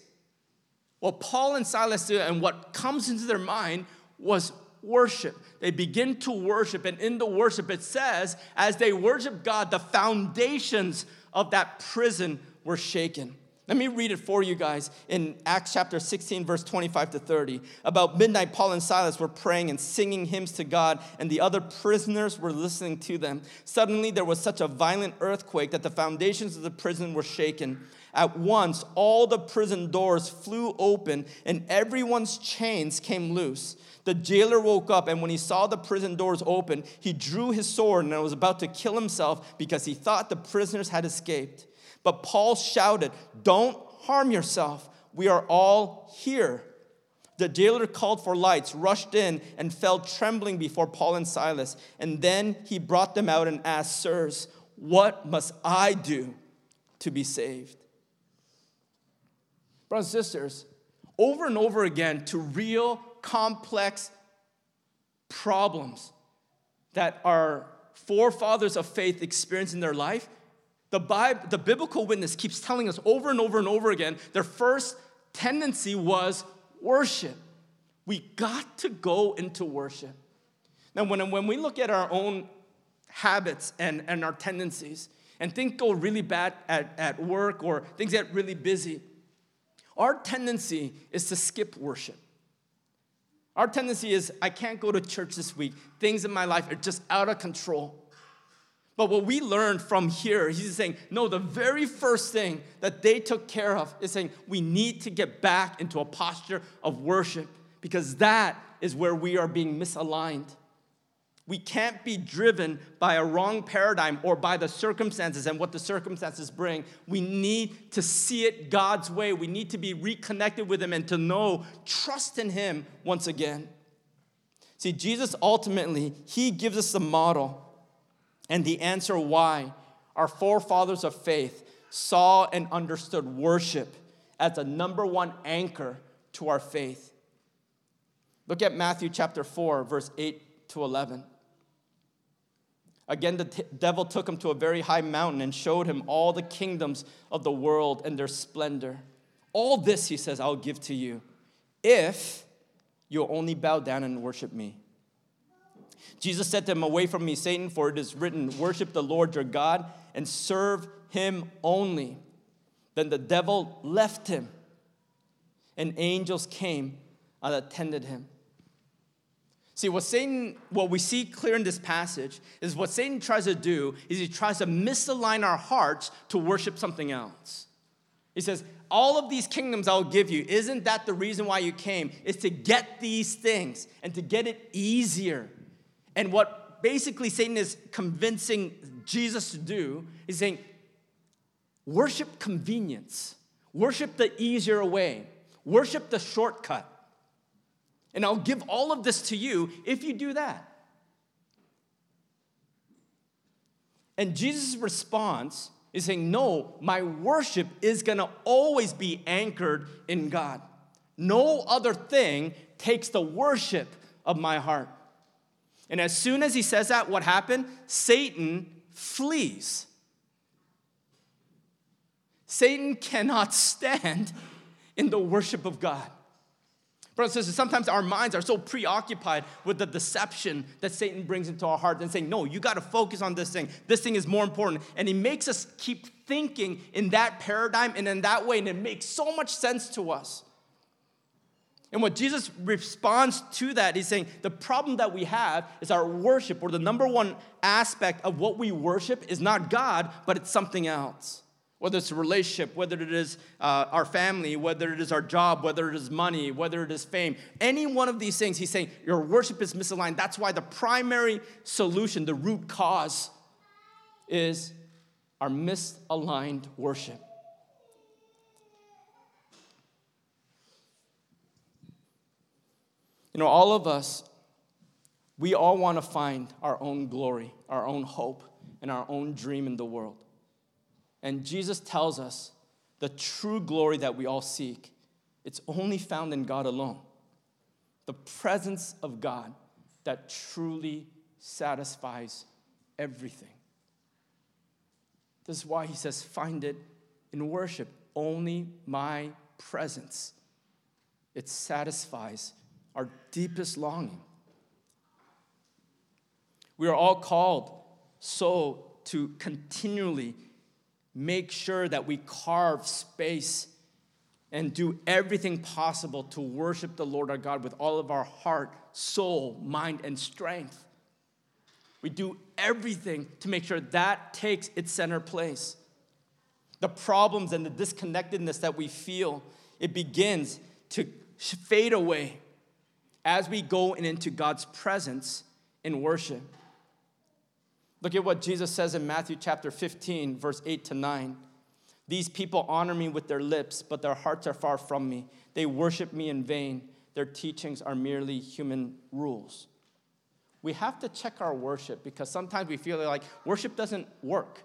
what 1.01 1.18
Paul 1.18 1.57
and 1.57 1.66
Silas 1.66 2.07
do 2.07 2.20
and 2.20 2.40
what 2.40 2.73
comes 2.73 3.09
into 3.09 3.25
their 3.25 3.38
mind 3.38 3.87
was 4.16 4.53
worship. 4.81 5.37
They 5.59 5.73
begin 5.73 6.16
to 6.20 6.31
worship, 6.31 6.85
and 6.85 6.99
in 7.01 7.18
the 7.18 7.27
worship, 7.27 7.68
it 7.68 7.83
says, 7.83 8.37
as 8.57 8.77
they 8.77 8.92
worship 8.92 9.42
God, 9.42 9.73
the 9.73 9.81
foundations 9.81 11.05
of 11.33 11.51
that 11.51 11.81
prison 11.81 12.38
were 12.62 12.77
shaken. 12.77 13.37
Let 13.70 13.76
me 13.76 13.87
read 13.87 14.11
it 14.11 14.18
for 14.18 14.42
you 14.42 14.56
guys 14.56 14.90
in 15.09 15.37
Acts 15.46 15.72
chapter 15.72 16.00
16, 16.00 16.44
verse 16.44 16.64
25 16.64 17.11
to 17.11 17.18
30. 17.20 17.61
About 17.85 18.18
midnight, 18.18 18.52
Paul 18.52 18.72
and 18.72 18.83
Silas 18.83 19.20
were 19.20 19.28
praying 19.28 19.70
and 19.70 19.78
singing 19.78 20.24
hymns 20.26 20.50
to 20.54 20.64
God, 20.64 20.98
and 21.20 21.30
the 21.30 21.40
other 21.40 21.61
prisoners 21.61 22.37
were 22.37 22.50
listening 22.50 22.98
to 22.98 23.16
them. 23.16 23.42
Suddenly, 23.64 24.11
there 24.11 24.24
was 24.24 24.40
such 24.40 24.61
a 24.61 24.66
violent 24.66 25.14
earthquake 25.20 25.70
that 25.70 25.85
the 25.85 25.90
foundations 25.90 26.56
of 26.56 26.64
the 26.64 26.70
prison 26.72 27.14
were 27.14 27.22
shaken. 27.22 27.87
At 28.12 28.37
once, 28.37 28.85
all 28.96 29.28
the 29.28 29.38
prison 29.38 29.92
doors 29.92 30.28
flew 30.28 30.74
open, 30.76 31.24
and 31.46 31.64
everyone's 31.68 32.38
chains 32.38 32.98
came 32.98 33.35
loose. 33.35 33.76
The 34.02 34.14
jailer 34.14 34.59
woke 34.59 34.90
up, 34.90 35.06
and 35.06 35.22
when 35.22 35.30
he 35.30 35.37
saw 35.37 35.68
the 35.68 35.78
prison 35.78 36.16
doors 36.16 36.42
open, 36.44 36.83
he 36.98 37.12
drew 37.12 37.52
his 37.52 37.68
sword 37.68 38.04
and 38.04 38.20
was 38.20 38.33
about 38.33 38.59
to 38.59 38.66
kill 38.66 38.96
himself 38.96 39.56
because 39.59 39.85
he 39.85 39.94
thought 39.94 40.28
the 40.28 40.35
prisoners 40.35 40.88
had 40.88 41.04
escaped. 41.04 41.68
But 42.02 42.22
Paul 42.22 42.54
shouted, 42.54 43.12
Don't 43.42 43.76
harm 44.00 44.30
yourself. 44.30 44.88
We 45.12 45.28
are 45.28 45.44
all 45.48 46.12
here. 46.16 46.64
The 47.38 47.48
jailer 47.48 47.86
called 47.86 48.22
for 48.22 48.36
lights, 48.36 48.74
rushed 48.74 49.14
in, 49.14 49.40
and 49.56 49.72
fell 49.72 49.98
trembling 49.98 50.58
before 50.58 50.86
Paul 50.86 51.16
and 51.16 51.26
Silas. 51.26 51.76
And 51.98 52.20
then 52.20 52.56
he 52.66 52.78
brought 52.78 53.14
them 53.14 53.28
out 53.28 53.48
and 53.48 53.60
asked, 53.64 54.00
Sirs, 54.02 54.48
what 54.76 55.26
must 55.26 55.54
I 55.64 55.94
do 55.94 56.34
to 57.00 57.10
be 57.10 57.24
saved? 57.24 57.76
Brothers 59.88 60.14
and 60.14 60.24
sisters, 60.24 60.66
over 61.18 61.46
and 61.46 61.58
over 61.58 61.84
again, 61.84 62.24
to 62.26 62.38
real 62.38 62.96
complex 63.22 64.10
problems 65.28 66.12
that 66.92 67.20
our 67.24 67.66
forefathers 67.94 68.76
of 68.76 68.86
faith 68.86 69.22
experienced 69.22 69.74
in 69.74 69.80
their 69.80 69.94
life, 69.94 70.28
the, 70.90 71.00
Bible, 71.00 71.40
the 71.48 71.59
biblical 71.59 72.07
witness 72.07 72.37
keeps 72.37 72.61
telling 72.61 72.88
us 72.88 72.98
over 73.05 73.31
and 73.31 73.40
over 73.40 73.59
and 73.59 73.68
over 73.68 73.90
again 73.90 74.16
their 74.33 74.44
first 74.44 74.96
tendency 75.33 75.94
was 75.94 76.44
worship. 76.81 77.37
We 78.07 78.20
got 78.37 78.79
to 78.79 78.88
go 78.88 79.35
into 79.35 79.64
worship. 79.64 80.14
Now, 80.94 81.05
when, 81.05 81.31
when 81.31 81.46
we 81.46 81.57
look 81.57 81.79
at 81.79 81.90
our 81.90 82.11
own 82.11 82.48
habits 83.09 83.72
and, 83.79 84.05
and 84.09 84.24
our 84.24 84.33
tendencies, 84.33 85.09
and 85.38 85.55
things 85.55 85.74
go 85.76 85.92
really 85.92 86.22
bad 86.22 86.55
at, 86.68 86.92
at 86.98 87.22
work 87.22 87.62
or 87.62 87.83
things 87.96 88.11
get 88.12 88.33
really 88.35 88.55
busy, 88.55 89.00
our 89.96 90.14
tendency 90.14 90.92
is 91.11 91.29
to 91.29 91.37
skip 91.37 91.76
worship. 91.76 92.16
Our 93.57 93.66
tendency 93.66 94.12
is, 94.12 94.33
I 94.40 94.50
can't 94.50 94.81
go 94.81 94.92
to 94.92 95.00
church 95.00 95.37
this 95.37 95.57
week. 95.57 95.74
Things 95.98 96.24
in 96.24 96.31
my 96.31 96.44
life 96.44 96.70
are 96.70 96.76
just 96.76 97.03
out 97.11 97.29
of 97.29 97.38
control. 97.38 98.10
But 99.00 99.08
what 99.08 99.24
we 99.24 99.40
learned 99.40 99.80
from 99.80 100.10
here, 100.10 100.50
he's 100.50 100.76
saying, 100.76 100.94
no, 101.10 101.26
the 101.26 101.38
very 101.38 101.86
first 101.86 102.34
thing 102.34 102.60
that 102.80 103.00
they 103.00 103.18
took 103.18 103.48
care 103.48 103.74
of 103.74 103.94
is 104.02 104.12
saying, 104.12 104.28
we 104.46 104.60
need 104.60 105.00
to 105.00 105.10
get 105.10 105.40
back 105.40 105.80
into 105.80 106.00
a 106.00 106.04
posture 106.04 106.60
of 106.84 107.00
worship 107.00 107.48
because 107.80 108.16
that 108.16 108.62
is 108.82 108.94
where 108.94 109.14
we 109.14 109.38
are 109.38 109.48
being 109.48 109.80
misaligned. 109.80 110.54
We 111.46 111.56
can't 111.56 112.04
be 112.04 112.18
driven 112.18 112.78
by 112.98 113.14
a 113.14 113.24
wrong 113.24 113.62
paradigm 113.62 114.18
or 114.22 114.36
by 114.36 114.58
the 114.58 114.68
circumstances 114.68 115.46
and 115.46 115.58
what 115.58 115.72
the 115.72 115.78
circumstances 115.78 116.50
bring. 116.50 116.84
We 117.08 117.22
need 117.22 117.92
to 117.92 118.02
see 118.02 118.44
it 118.44 118.68
God's 118.70 119.10
way. 119.10 119.32
We 119.32 119.46
need 119.46 119.70
to 119.70 119.78
be 119.78 119.94
reconnected 119.94 120.68
with 120.68 120.82
Him 120.82 120.92
and 120.92 121.08
to 121.08 121.16
know, 121.16 121.64
trust 121.86 122.38
in 122.38 122.50
Him 122.50 122.84
once 123.02 123.28
again. 123.28 123.66
See, 124.76 124.92
Jesus 124.92 125.34
ultimately, 125.40 126.12
He 126.26 126.50
gives 126.50 126.76
us 126.76 126.92
the 126.92 127.00
model 127.00 127.66
and 128.50 128.64
the 128.64 128.80
answer 128.80 129.18
why 129.18 129.72
our 130.16 130.28
forefathers 130.28 131.04
of 131.04 131.14
faith 131.14 131.64
saw 131.88 132.46
and 132.52 132.66
understood 132.70 133.24
worship 133.24 133.94
as 134.38 134.56
the 134.56 134.64
number 134.64 135.06
one 135.06 135.32
anchor 135.44 135.98
to 136.32 136.48
our 136.48 136.60
faith. 136.60 137.12
Look 138.48 138.60
at 138.62 138.74
Matthew 138.74 139.08
chapter 139.08 139.44
4, 139.44 139.84
verse 139.84 140.10
8 140.18 140.68
to 140.70 140.82
11. 140.82 141.22
Again, 143.06 143.36
the 143.36 143.44
t- 143.44 143.62
devil 143.76 144.04
took 144.04 144.28
him 144.28 144.36
to 144.38 144.50
a 144.50 144.54
very 144.54 144.80
high 144.80 145.00
mountain 145.00 145.40
and 145.40 145.54
showed 145.54 145.86
him 145.86 146.02
all 146.06 146.32
the 146.32 146.42
kingdoms 146.42 147.04
of 147.30 147.44
the 147.44 147.50
world 147.50 148.02
and 148.04 148.18
their 148.18 148.28
splendor. 148.28 149.00
All 149.52 149.76
this, 149.76 150.08
he 150.08 150.16
says, 150.16 150.40
I'll 150.40 150.56
give 150.56 150.80
to 150.82 150.94
you 150.94 151.20
if 151.82 152.44
you'll 153.08 153.28
only 153.30 153.54
bow 153.54 153.80
down 153.80 154.04
and 154.04 154.22
worship 154.22 154.52
me. 154.52 154.76
Jesus 156.18 156.48
said 156.48 156.66
to 156.66 156.72
him, 156.72 156.82
Away 156.82 157.06
from 157.06 157.24
me, 157.24 157.34
Satan, 157.34 157.70
for 157.70 157.88
it 157.88 157.98
is 157.98 158.14
written, 158.14 158.56
Worship 158.58 158.92
the 158.92 159.02
Lord 159.02 159.34
your 159.34 159.44
God 159.44 159.86
and 160.14 160.26
serve 160.26 160.86
him 161.10 161.50
only. 161.62 162.18
Then 162.94 163.08
the 163.08 163.18
devil 163.18 163.78
left 163.82 164.28
him, 164.28 164.48
and 165.76 165.94
angels 165.96 166.46
came 166.50 166.98
and 167.42 167.54
attended 167.54 168.04
him. 168.04 168.26
See, 169.74 169.88
what 169.88 170.02
Satan, 170.02 170.56
what 170.68 170.90
we 170.90 170.98
see 170.98 171.24
clear 171.24 171.56
in 171.56 171.64
this 171.64 171.78
passage 171.78 172.40
is 172.60 172.76
what 172.76 172.90
Satan 172.90 173.18
tries 173.18 173.44
to 173.44 173.54
do 173.54 173.94
is 174.10 174.18
he 174.18 174.28
tries 174.28 174.58
to 174.58 174.66
misalign 174.66 175.42
our 175.42 175.56
hearts 175.56 176.10
to 176.28 176.38
worship 176.38 176.78
something 176.78 177.10
else. 177.10 177.66
He 178.34 178.42
says, 178.42 178.62
All 178.90 179.18
of 179.18 179.30
these 179.30 179.46
kingdoms 179.46 179.88
I'll 179.88 180.04
give 180.04 180.30
you, 180.30 180.44
isn't 180.46 180.84
that 180.84 181.06
the 181.06 181.14
reason 181.14 181.46
why 181.46 181.60
you 181.60 181.72
came? 181.72 182.10
Is 182.26 182.36
to 182.38 182.50
get 182.50 183.00
these 183.00 183.34
things 183.34 183.88
and 184.02 184.14
to 184.14 184.20
get 184.20 184.46
it 184.46 184.68
easier 184.74 185.48
and 186.16 186.33
what 186.33 186.83
basically 186.83 187.31
Satan 187.31 187.57
is 187.57 187.77
convincing 187.92 188.75
Jesus 189.05 189.51
to 189.53 189.59
do 189.59 190.07
is 190.27 190.38
saying, 190.38 190.59
worship 191.87 192.38
convenience, 192.38 193.37
worship 193.73 194.16
the 194.16 194.33
easier 194.40 194.85
way, 194.85 195.27
worship 195.64 196.11
the 196.11 196.18
shortcut. 196.18 196.87
And 198.14 198.25
I'll 198.25 198.37
give 198.37 198.62
all 198.68 198.92
of 198.92 199.05
this 199.05 199.23
to 199.29 199.37
you 199.37 199.70
if 199.85 200.03
you 200.03 200.12
do 200.12 200.33
that. 200.33 200.66
And 204.18 204.37
Jesus' 204.37 204.77
response 204.77 205.70
is 205.92 206.05
saying, 206.05 206.31
No, 206.31 206.75
my 206.81 207.03
worship 207.03 207.66
is 207.81 208.03
gonna 208.03 208.29
always 208.44 208.92
be 208.92 209.23
anchored 209.27 209.87
in 210.09 210.29
God. 210.29 210.61
No 211.16 211.61
other 211.61 211.94
thing 211.94 212.55
takes 212.79 213.09
the 213.09 213.20
worship 213.20 213.88
of 214.27 214.38
my 214.38 214.59
heart. 214.59 214.88
And 215.90 216.00
as 216.00 216.16
soon 216.16 216.42
as 216.42 216.55
he 216.55 216.62
says 216.62 216.88
that, 216.88 217.11
what 217.11 217.24
happened? 217.24 217.66
Satan 217.87 218.66
flees. 218.92 219.87
Satan 222.46 222.96
cannot 222.96 223.53
stand 223.53 224.33
in 224.96 225.11
the 225.11 225.18
worship 225.18 225.66
of 225.66 225.81
God. 225.81 226.09
Brothers 227.16 227.37
and 227.37 227.44
sisters, 227.44 227.57
sometimes 227.57 227.88
our 227.88 228.03
minds 228.03 228.35
are 228.35 228.40
so 228.40 228.57
preoccupied 228.57 229.44
with 229.64 229.79
the 229.79 229.85
deception 229.85 230.64
that 230.81 230.92
Satan 230.92 231.24
brings 231.24 231.48
into 231.48 231.66
our 231.66 231.76
heart 231.76 232.00
and 232.00 232.11
saying, 232.11 232.29
No, 232.29 232.44
you 232.44 232.61
got 232.61 232.74
to 232.74 232.81
focus 232.81 233.20
on 233.20 233.35
this 233.35 233.50
thing. 233.50 233.68
This 233.88 234.00
thing 234.00 234.14
is 234.14 234.26
more 234.26 234.44
important. 234.44 234.83
And 234.96 235.07
he 235.07 235.12
makes 235.12 235.48
us 235.48 235.66
keep 235.76 236.26
thinking 236.26 236.81
in 236.92 237.11
that 237.11 237.40
paradigm 237.40 237.92
and 237.96 238.09
in 238.09 238.20
that 238.22 238.46
way, 238.46 238.59
and 238.59 238.68
it 238.68 238.76
makes 238.76 239.07
so 239.07 239.35
much 239.37 239.55
sense 239.55 239.88
to 239.90 240.12
us. 240.12 240.44
And 241.92 242.00
what 242.03 242.14
Jesus 242.14 242.50
responds 242.62 243.42
to 243.53 243.74
that, 243.74 243.96
he's 243.96 244.07
saying 244.07 244.26
the 244.42 244.50
problem 244.50 244.98
that 244.98 245.12
we 245.12 245.24
have 245.24 245.68
is 245.81 245.90
our 245.90 246.07
worship, 246.07 246.62
or 246.62 246.70
the 246.70 246.79
number 246.79 247.07
one 247.07 247.35
aspect 247.62 248.24
of 248.24 248.38
what 248.38 248.59
we 248.59 248.70
worship 248.70 249.24
is 249.29 249.40
not 249.40 249.70
God, 249.70 250.11
but 250.24 250.37
it's 250.37 250.50
something 250.50 250.87
else. 250.87 251.42
Whether 251.79 251.98
it's 251.98 252.12
a 252.12 252.14
relationship, 252.14 252.76
whether 252.76 253.00
it 253.00 253.12
is 253.12 253.38
uh, 253.59 253.87
our 253.90 254.05
family, 254.05 254.55
whether 254.55 254.92
it 254.92 255.00
is 255.00 255.11
our 255.11 255.22
job, 255.22 255.64
whether 255.64 255.88
it 255.88 255.96
is 255.96 256.11
money, 256.11 256.53
whether 256.53 256.85
it 256.85 256.92
is 256.92 257.05
fame, 257.05 257.37
any 257.61 257.87
one 257.87 258.09
of 258.09 258.18
these 258.20 258.38
things, 258.38 258.59
he's 258.59 258.70
saying 258.70 258.90
your 259.05 259.20
worship 259.22 259.61
is 259.62 259.72
misaligned. 259.72 260.16
That's 260.16 260.38
why 260.38 260.53
the 260.53 260.62
primary 260.62 261.40
solution, 261.64 262.24
the 262.24 262.35
root 262.35 262.68
cause, 262.68 263.31
is 264.29 264.74
our 265.40 265.48
misaligned 265.48 266.64
worship. 266.76 267.18
You 273.33 273.38
know, 273.38 273.47
all 273.47 273.73
of 273.73 273.87
us 273.87 274.25
We 275.40 275.55
all 275.55 275.79
want 275.79 275.97
to 275.97 276.03
find 276.03 276.53
our 276.62 276.81
own 276.83 277.09
glory, 277.09 277.55
our 277.66 277.87
own 277.87 278.03
hope, 278.03 278.45
and 278.83 278.90
our 278.90 279.07
own 279.09 279.33
dream 279.33 279.66
in 279.66 279.79
the 279.79 279.87
world. 279.87 280.19
And 281.23 281.47
Jesus 281.47 281.81
tells 281.81 282.21
us 282.21 282.53
the 282.99 283.09
true 283.09 283.59
glory 283.59 283.97
that 283.97 284.16
we 284.16 284.27
all 284.27 284.43
seek, 284.43 284.93
it's 285.43 285.62
only 285.66 285.97
found 285.97 286.35
in 286.35 286.45
God 286.45 286.66
alone. 286.66 286.99
The 288.05 288.12
presence 288.12 288.95
of 289.03 289.23
God 289.23 289.55
that 290.05 290.29
truly 290.29 291.07
satisfies 291.38 292.45
everything. 292.99 293.49
This 295.47 295.57
is 295.57 295.64
why 295.64 295.87
he 295.87 295.95
says, 295.95 296.23
find 296.23 296.64
it 296.64 296.77
in 297.33 297.49
worship. 297.49 297.88
Only 298.14 298.69
my 298.85 299.31
presence. 299.57 300.35
It 301.35 301.49
satisfies 301.49 302.53
our 302.94 303.09
deepest 303.31 303.76
longing. 303.76 304.20
We 306.76 306.88
are 306.88 306.94
all 306.94 307.16
called 307.16 307.72
so 308.20 308.87
to 309.05 309.29
continually 309.38 310.35
make 311.14 311.50
sure 311.50 311.88
that 311.88 312.07
we 312.07 312.18
carve 312.18 312.87
space 312.87 313.66
and 314.53 314.72
do 314.72 314.98
everything 315.07 315.59
possible 315.59 316.24
to 316.24 316.40
worship 316.40 316.96
the 316.96 317.07
Lord 317.07 317.31
our 317.31 317.38
God 317.38 317.62
with 317.62 317.74
all 317.79 317.98
of 317.98 318.11
our 318.11 318.24
heart, 318.24 318.74
soul, 318.92 319.61
mind, 319.62 320.00
and 320.05 320.18
strength. 320.18 320.85
We 322.03 322.11
do 322.11 322.38
everything 322.57 323.26
to 323.40 323.48
make 323.48 323.64
sure 323.64 323.81
that 323.81 324.33
takes 324.33 324.70
its 324.74 324.90
center 324.90 325.20
place. 325.20 325.76
The 326.81 326.88
problems 326.88 327.53
and 327.53 327.64
the 327.64 327.70
disconnectedness 327.70 328.59
that 328.61 328.76
we 328.76 328.88
feel, 328.88 329.42
it 329.79 329.92
begins 329.92 330.59
to 330.90 331.07
fade 331.37 331.92
away 331.92 332.38
as 333.24 333.48
we 333.48 333.62
go 333.62 333.94
into 333.94 334.30
God's 334.30 334.64
presence 334.66 335.44
in 335.85 336.02
worship. 336.02 336.42
Look 338.02 338.14
at 338.14 338.24
what 338.24 338.40
Jesus 338.40 338.70
says 338.70 338.94
in 338.94 339.06
Matthew 339.06 339.37
chapter 339.38 339.70
15, 339.70 340.38
verse 340.38 340.62
8 340.64 340.85
to 340.87 340.94
9. 340.94 341.37
These 342.09 342.28
people 342.28 342.64
honor 342.68 342.94
me 342.94 343.09
with 343.09 343.28
their 343.28 343.40
lips, 343.40 343.83
but 343.83 344.02
their 344.02 344.14
hearts 344.14 344.46
are 344.46 344.54
far 344.54 344.78
from 344.78 345.09
me. 345.09 345.28
They 345.54 345.66
worship 345.66 346.12
me 346.12 346.28
in 346.28 346.42
vain. 346.42 346.88
Their 347.14 347.26
teachings 347.26 347.83
are 347.83 347.94
merely 347.94 348.38
human 348.38 348.96
rules. 349.12 349.66
We 350.62 350.72
have 350.74 350.98
to 351.00 351.09
check 351.09 351.40
our 351.40 351.54
worship 351.54 352.02
because 352.02 352.30
sometimes 352.30 352.68
we 352.68 352.76
feel 352.76 352.98
like 352.98 353.22
worship 353.44 353.76
doesn't 353.76 354.06
work. 354.22 354.62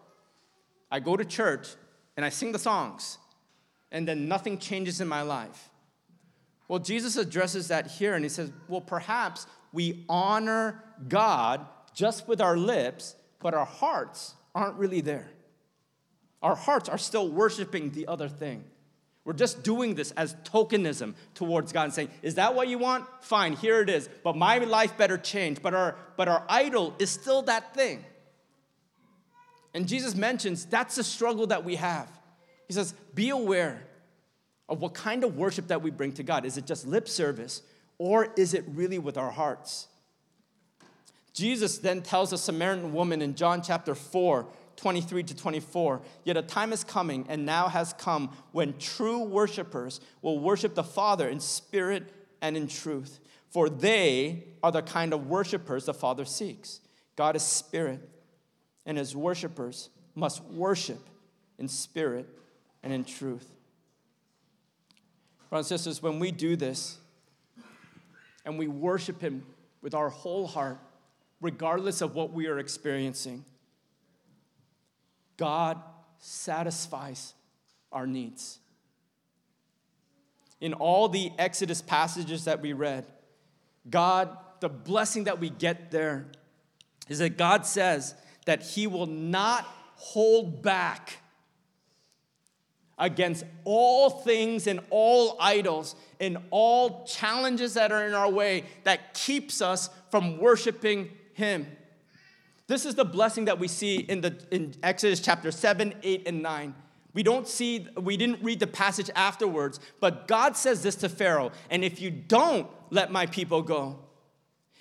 I 0.92 1.00
go 1.00 1.16
to 1.18 1.26
church 1.26 1.68
and 2.16 2.26
I 2.26 2.30
sing 2.30 2.52
the 2.52 2.60
songs, 2.60 3.18
and 3.92 4.08
then 4.08 4.28
nothing 4.30 4.58
changes 4.58 5.02
in 5.02 5.08
my 5.08 5.22
life. 5.22 5.70
Well, 6.68 6.80
Jesus 6.80 7.18
addresses 7.18 7.68
that 7.68 7.88
here 7.88 8.16
and 8.16 8.26
he 8.26 8.30
says, 8.30 8.52
Well, 8.68 8.82
perhaps 8.82 9.46
we 9.72 10.04
honor 10.10 10.84
God 11.08 11.66
just 11.94 12.28
with 12.28 12.42
our 12.42 12.58
lips, 12.58 13.16
but 13.40 13.54
our 13.54 13.66
hearts 13.66 14.34
aren't 14.54 14.76
really 14.76 15.02
there. 15.02 15.30
Our 16.42 16.56
hearts 16.56 16.90
are 16.90 16.98
still 16.98 17.30
worshiping 17.30 17.92
the 17.92 18.08
other 18.08 18.30
thing. 18.30 18.64
We're 19.26 19.34
just 19.34 19.64
doing 19.64 19.96
this 19.96 20.12
as 20.12 20.36
tokenism 20.44 21.16
towards 21.34 21.72
God 21.72 21.86
and 21.86 21.94
saying, 21.94 22.10
Is 22.22 22.36
that 22.36 22.56
what 22.56 22.68
you 22.68 22.78
want? 22.78 23.06
Fine, 23.22 23.54
here 23.54 23.82
it 23.82 23.90
is. 23.90 24.08
But 24.24 24.36
my 24.36 24.60
life 24.60 24.98
better 24.98 25.18
change. 25.18 25.62
But 25.62 25.74
our, 25.74 25.96
but 26.16 26.28
our 26.28 26.46
idol 26.48 26.96
is 27.00 27.10
still 27.10 27.42
that 27.44 27.74
thing. 27.74 28.06
And 29.74 29.88
Jesus 29.88 30.16
mentions 30.16 30.66
that's 30.66 30.96
the 30.96 31.04
struggle 31.04 31.48
that 31.48 31.66
we 31.66 31.76
have. 31.76 32.08
He 32.68 32.74
says, 32.74 32.94
Be 33.14 33.30
aware 33.30 33.82
of 34.68 34.82
what 34.82 34.94
kind 34.94 35.24
of 35.24 35.38
worship 35.38 35.68
that 35.68 35.82
we 35.82 35.92
bring 35.92 36.12
to 36.14 36.24
God. 36.24 36.46
Is 36.46 36.58
it 36.58 36.66
just 36.66 36.88
lip 36.88 37.08
service, 37.08 37.62
or 37.98 38.34
is 38.36 38.54
it 38.54 38.64
really 38.68 39.00
with 39.00 39.18
our 39.18 39.32
hearts? 39.32 39.88
Jesus 41.34 41.78
then 41.78 42.02
tells 42.02 42.32
a 42.32 42.38
Samaritan 42.38 42.94
woman 42.94 43.22
in 43.22 43.36
John 43.36 43.62
chapter 43.62 43.94
4, 43.94 44.48
23 44.78 45.24
to 45.24 45.36
24, 45.36 46.02
yet 46.24 46.38
a 46.38 46.42
time 46.42 46.72
is 46.74 46.84
coming 46.84 47.26
and 47.30 47.46
now 47.46 47.68
has 47.68 47.94
come 47.94 48.36
when 48.52 48.78
true 48.78 49.24
worshipers 49.24 50.00
will 50.22 50.40
worship 50.40 50.76
the 50.76 50.84
Father 50.84 51.28
in 51.28 51.40
spirit 51.40 52.12
and 52.42 52.56
in 52.56 52.68
truth. 52.68 53.20
For 53.50 53.70
they 53.70 54.46
are 54.64 54.72
the 54.72 54.82
kind 54.82 55.14
of 55.14 55.28
worshipers 55.28 55.86
the 55.86 55.94
Father 55.94 56.26
seeks. 56.26 56.82
God 57.16 57.36
is 57.36 57.44
spirit, 57.44 58.02
and 58.86 58.98
his 58.98 59.16
worshipers 59.16 59.90
must 60.16 60.44
worship 60.44 61.00
in 61.58 61.68
spirit 61.68 62.28
and 62.84 62.92
in 62.92 63.04
truth. 63.04 63.55
Brothers 65.50 65.72
and 65.72 65.80
sisters, 65.80 66.02
when 66.02 66.20
we 66.20 66.32
do 66.32 66.56
this 66.56 66.98
and 68.46 68.58
we 68.58 68.68
worship 68.68 69.22
him 69.22 69.44
with 69.82 69.94
our 69.94 70.10
whole 70.10 70.48
heart, 70.48 70.80
regardless 71.42 72.02
of 72.02 72.16
what 72.16 72.32
we 72.32 72.48
are 72.48 72.60
experiencing. 72.60 73.46
God 75.38 75.80
satisfies 76.20 77.34
our 77.92 78.08
needs. 78.08 78.60
In 80.62 80.74
all 80.74 81.10
the 81.10 81.32
Exodus 81.38 81.82
passages 81.82 82.46
that 82.46 82.62
we 82.62 82.74
read, 82.74 83.06
God, 83.90 84.36
the 84.60 84.70
blessing 84.70 85.26
that 85.26 85.40
we 85.40 85.50
get 85.50 85.92
there 85.92 86.26
is 87.08 87.20
that 87.20 87.38
God 87.38 87.66
says 87.66 88.16
that 88.46 88.64
He 88.64 88.88
will 88.88 89.06
not 89.06 89.66
hold 89.96 90.64
back 90.64 91.20
against 92.98 93.44
all 93.64 94.10
things 94.10 94.68
and 94.68 94.80
all 94.90 95.38
idols 95.40 95.96
and 96.20 96.38
all 96.50 97.06
challenges 97.06 97.74
that 97.74 97.92
are 97.92 98.08
in 98.08 98.14
our 98.14 98.30
way 98.30 98.64
that 98.84 99.14
keeps 99.14 99.62
us 99.62 99.90
from 100.10 100.38
worshiping 100.38 101.10
him. 101.34 101.68
This 102.68 102.86
is 102.86 102.96
the 102.96 103.06
blessing 103.06 103.46
that 103.46 103.60
we 103.60 103.68
see 103.68 103.98
in, 103.98 104.22
the, 104.22 104.42
in 104.50 104.74
Exodus 104.82 105.20
chapter 105.20 105.52
7, 105.52 105.94
8, 106.02 106.28
and 106.28 106.42
9. 106.42 106.74
We 107.14 107.24
don't 107.24 107.48
see, 107.48 107.88
we 107.96 108.18
didn't 108.18 108.44
read 108.44 108.60
the 108.60 108.68
passage 108.68 109.10
afterwards, 109.16 109.80
but 110.00 110.28
God 110.28 110.58
says 110.58 110.84
this 110.84 110.96
to 110.98 111.10
Pharaoh, 111.10 111.52
and 111.70 111.84
if 111.84 112.02
you 112.02 112.10
don't 112.12 112.68
let 112.90 113.12
my 113.12 113.26
people 113.26 113.62
go, 113.62 114.00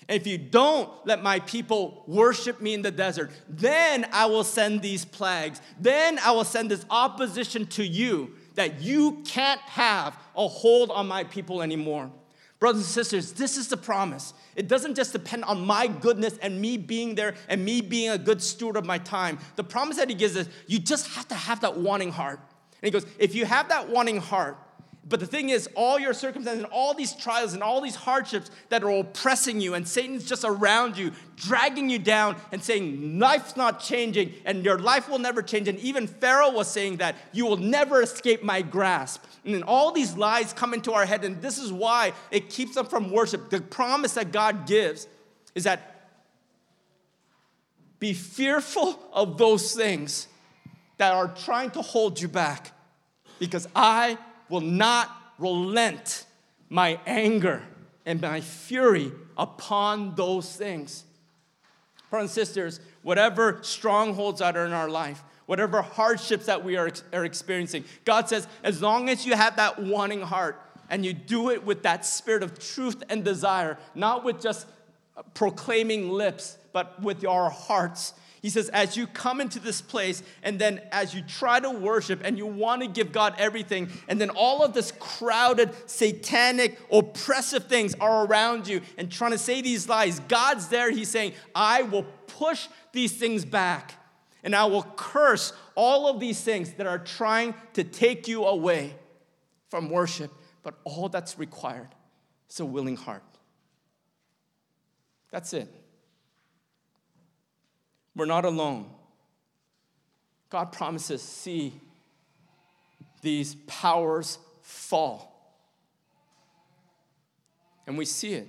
if 0.07 0.27
you 0.27 0.37
don't 0.37 0.89
let 1.05 1.23
my 1.23 1.39
people 1.39 2.03
worship 2.07 2.61
me 2.61 2.73
in 2.73 2.81
the 2.81 2.91
desert, 2.91 3.31
then 3.49 4.05
I 4.11 4.27
will 4.27 4.43
send 4.43 4.81
these 4.81 5.03
plagues. 5.03 5.61
Then 5.79 6.19
I 6.19 6.31
will 6.31 6.43
send 6.43 6.69
this 6.69 6.85
opposition 6.89 7.65
to 7.67 7.85
you 7.85 8.33
that 8.53 8.81
you 8.81 9.23
can't 9.25 9.61
have 9.61 10.17
a 10.35 10.47
hold 10.47 10.91
on 10.91 11.07
my 11.07 11.23
people 11.23 11.61
anymore. 11.61 12.11
Brothers 12.59 12.83
and 12.83 12.89
sisters, 12.89 13.33
this 13.33 13.57
is 13.57 13.67
the 13.67 13.77
promise. 13.77 14.33
It 14.55 14.67
doesn't 14.67 14.95
just 14.95 15.11
depend 15.11 15.43
on 15.43 15.65
my 15.65 15.87
goodness 15.87 16.37
and 16.37 16.61
me 16.61 16.77
being 16.77 17.15
there 17.15 17.35
and 17.49 17.65
me 17.65 17.81
being 17.81 18.11
a 18.11 18.17
good 18.17 18.41
steward 18.41 18.77
of 18.77 18.85
my 18.85 18.97
time. 18.97 19.39
The 19.55 19.63
promise 19.63 19.97
that 19.97 20.09
he 20.09 20.15
gives 20.15 20.35
is 20.35 20.47
you 20.67 20.79
just 20.79 21.07
have 21.15 21.27
to 21.29 21.35
have 21.35 21.61
that 21.61 21.77
wanting 21.77 22.11
heart. 22.11 22.39
And 22.81 22.83
he 22.83 22.91
goes, 22.91 23.05
if 23.19 23.35
you 23.35 23.45
have 23.45 23.69
that 23.69 23.89
wanting 23.89 24.17
heart, 24.17 24.57
but 25.07 25.19
the 25.19 25.27
thing 25.27 25.49
is, 25.49 25.69
all 25.75 25.99
your 25.99 26.13
circumstances 26.13 26.63
and 26.63 26.71
all 26.71 26.95
these 26.95 27.13
trials 27.13 27.53
and 27.53 27.61
all 27.61 27.79
these 27.79 27.95
hardships 27.95 28.49
that 28.69 28.83
are 28.83 28.89
oppressing 28.89 29.61
you, 29.61 29.75
and 29.75 29.87
Satan's 29.87 30.25
just 30.25 30.43
around 30.43 30.97
you, 30.97 31.11
dragging 31.35 31.91
you 31.91 31.99
down 31.99 32.35
and 32.51 32.63
saying, 32.63 33.19
Life's 33.19 33.55
not 33.55 33.79
changing, 33.79 34.33
and 34.45 34.65
your 34.65 34.79
life 34.79 35.07
will 35.07 35.19
never 35.19 35.43
change. 35.43 35.67
And 35.67 35.77
even 35.79 36.07
Pharaoh 36.07 36.51
was 36.51 36.67
saying 36.67 36.97
that 36.97 37.15
you 37.33 37.45
will 37.45 37.57
never 37.57 38.01
escape 38.01 38.41
my 38.41 38.63
grasp. 38.63 39.23
And 39.43 39.53
then 39.53 39.61
all 39.61 39.91
these 39.91 40.17
lies 40.17 40.53
come 40.53 40.73
into 40.73 40.91
our 40.93 41.05
head, 41.05 41.23
and 41.23 41.39
this 41.39 41.59
is 41.59 41.71
why 41.71 42.13
it 42.31 42.49
keeps 42.49 42.73
them 42.73 42.87
from 42.87 43.11
worship. 43.11 43.51
The 43.51 43.61
promise 43.61 44.13
that 44.13 44.31
God 44.31 44.65
gives 44.65 45.07
is 45.53 45.65
that 45.65 46.09
be 47.99 48.13
fearful 48.13 48.99
of 49.13 49.37
those 49.37 49.73
things 49.75 50.27
that 50.97 51.13
are 51.13 51.27
trying 51.27 51.69
to 51.71 51.83
hold 51.83 52.19
you 52.19 52.27
back, 52.27 52.71
because 53.37 53.67
I 53.75 54.17
will 54.49 54.61
not 54.61 55.09
relent 55.39 56.25
my 56.69 56.99
anger 57.05 57.63
and 58.05 58.21
my 58.21 58.41
fury 58.41 59.11
upon 59.37 60.15
those 60.15 60.55
things. 60.55 61.03
Brothers 62.09 62.29
and 62.29 62.47
sisters, 62.47 62.79
whatever 63.01 63.59
strongholds 63.61 64.39
that 64.39 64.55
are 64.55 64.65
in 64.65 64.71
our 64.71 64.89
life, 64.89 65.23
whatever 65.47 65.81
hardships 65.81 66.45
that 66.45 66.63
we 66.63 66.77
are, 66.77 66.89
are 67.11 67.25
experiencing, 67.25 67.83
God 68.03 68.29
says, 68.29 68.47
as 68.63 68.81
long 68.81 69.09
as 69.09 69.25
you 69.25 69.35
have 69.35 69.55
that 69.57 69.79
wanting 69.81 70.21
heart 70.21 70.61
and 70.89 71.05
you 71.05 71.13
do 71.13 71.49
it 71.49 71.65
with 71.65 71.83
that 71.83 72.05
spirit 72.05 72.43
of 72.43 72.59
truth 72.59 73.03
and 73.09 73.23
desire, 73.23 73.77
not 73.95 74.23
with 74.23 74.41
just 74.41 74.67
uh, 75.17 75.23
proclaiming 75.33 76.09
lips, 76.09 76.57
but 76.73 77.01
with 77.01 77.23
your 77.23 77.49
hearts, 77.49 78.13
he 78.45 78.51
says, 78.51 78.69
as 78.69 78.95
you 78.95 79.07
come 79.07 79.41
into 79.41 79.57
this 79.57 79.81
place, 79.81 80.21
and 80.43 80.59
then 80.59 80.79
as 80.91 81.15
you 81.15 81.23
try 81.23 81.59
to 81.59 81.71
worship 81.71 82.21
and 82.23 82.37
you 82.37 82.45
want 82.45 82.83
to 82.83 82.87
give 82.87 83.11
God 83.11 83.33
everything, 83.39 83.89
and 84.07 84.21
then 84.21 84.29
all 84.29 84.63
of 84.63 84.71
this 84.71 84.91
crowded, 84.99 85.71
satanic, 85.89 86.79
oppressive 86.91 87.65
things 87.65 87.95
are 87.99 88.27
around 88.27 88.67
you 88.67 88.81
and 88.99 89.11
trying 89.11 89.31
to 89.31 89.39
say 89.39 89.61
these 89.61 89.89
lies, 89.89 90.19
God's 90.27 90.67
there. 90.67 90.91
He's 90.91 91.09
saying, 91.09 91.33
I 91.55 91.81
will 91.81 92.03
push 92.27 92.67
these 92.91 93.13
things 93.13 93.43
back, 93.43 93.95
and 94.43 94.55
I 94.55 94.65
will 94.65 94.83
curse 94.95 95.51
all 95.73 96.07
of 96.07 96.19
these 96.19 96.39
things 96.39 96.73
that 96.73 96.85
are 96.85 96.99
trying 96.99 97.55
to 97.73 97.83
take 97.83 98.27
you 98.27 98.45
away 98.45 98.93
from 99.71 99.89
worship. 99.89 100.31
But 100.61 100.75
all 100.83 101.09
that's 101.09 101.39
required 101.39 101.89
is 102.47 102.59
a 102.59 102.65
willing 102.65 102.95
heart. 102.95 103.23
That's 105.31 105.51
it. 105.53 105.67
We're 108.15 108.25
not 108.25 108.45
alone. 108.45 108.89
God 110.49 110.71
promises, 110.71 111.21
see 111.21 111.73
these 113.21 113.55
powers 113.67 114.37
fall. 114.61 115.31
And 117.87 117.97
we 117.97 118.05
see 118.05 118.33
it. 118.33 118.47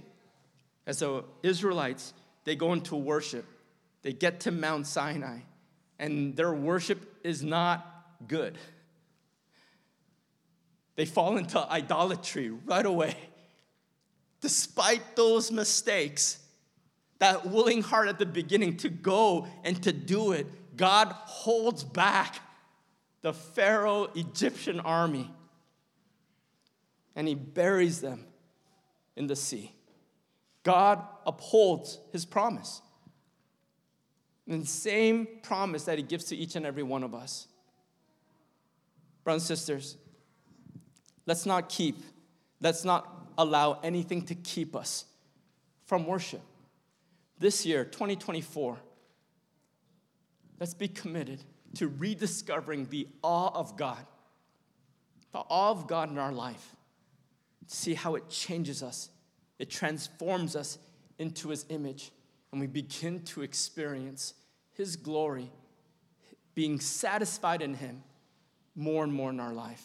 As 0.86 1.00
the 1.00 1.24
Israelites, 1.42 2.14
they 2.44 2.54
go 2.54 2.72
into 2.72 2.94
worship. 2.94 3.44
They 4.02 4.12
get 4.12 4.40
to 4.40 4.52
Mount 4.52 4.86
Sinai, 4.86 5.40
and 5.98 6.36
their 6.36 6.54
worship 6.54 7.18
is 7.24 7.42
not 7.42 7.84
good. 8.28 8.56
They 10.94 11.06
fall 11.06 11.36
into 11.36 11.58
idolatry 11.58 12.50
right 12.50 12.86
away. 12.86 13.16
Despite 14.40 15.16
those 15.16 15.50
mistakes, 15.50 16.38
that 17.18 17.46
willing 17.46 17.82
heart 17.82 18.08
at 18.08 18.18
the 18.18 18.26
beginning 18.26 18.76
to 18.78 18.88
go 18.88 19.46
and 19.64 19.82
to 19.82 19.92
do 19.92 20.32
it, 20.32 20.46
God 20.76 21.08
holds 21.08 21.82
back 21.82 22.40
the 23.22 23.32
Pharaoh 23.32 24.04
Egyptian 24.14 24.80
army 24.80 25.30
and 27.14 27.26
he 27.26 27.34
buries 27.34 28.00
them 28.00 28.26
in 29.16 29.26
the 29.26 29.36
sea. 29.36 29.72
God 30.62 31.02
upholds 31.26 31.98
his 32.12 32.24
promise. 32.24 32.82
And 34.46 34.62
the 34.62 34.66
same 34.66 35.26
promise 35.42 35.84
that 35.84 35.96
he 35.96 36.04
gives 36.04 36.26
to 36.26 36.36
each 36.36 36.54
and 36.54 36.66
every 36.66 36.82
one 36.82 37.02
of 37.02 37.14
us. 37.14 37.48
Brothers 39.24 39.42
and 39.42 39.58
sisters, 39.58 39.96
let's 41.24 41.46
not 41.46 41.68
keep, 41.68 41.96
let's 42.60 42.84
not 42.84 43.30
allow 43.38 43.80
anything 43.82 44.22
to 44.26 44.34
keep 44.34 44.76
us 44.76 45.06
from 45.84 46.06
worship. 46.06 46.42
This 47.38 47.66
year, 47.66 47.84
2024, 47.84 48.78
let's 50.58 50.74
be 50.74 50.88
committed 50.88 51.42
to 51.74 51.88
rediscovering 51.88 52.86
the 52.86 53.08
awe 53.22 53.50
of 53.54 53.76
God, 53.76 54.04
the 55.32 55.40
awe 55.40 55.70
of 55.70 55.86
God 55.86 56.10
in 56.10 56.18
our 56.18 56.32
life. 56.32 56.74
See 57.66 57.94
how 57.94 58.14
it 58.14 58.28
changes 58.30 58.82
us, 58.82 59.10
it 59.58 59.70
transforms 59.70 60.56
us 60.56 60.78
into 61.18 61.48
His 61.48 61.66
image, 61.68 62.10
and 62.52 62.60
we 62.60 62.66
begin 62.66 63.22
to 63.24 63.42
experience 63.42 64.34
His 64.72 64.96
glory, 64.96 65.50
being 66.54 66.80
satisfied 66.80 67.60
in 67.60 67.74
Him 67.74 68.02
more 68.74 69.04
and 69.04 69.12
more 69.12 69.30
in 69.30 69.40
our 69.40 69.52
life. 69.52 69.82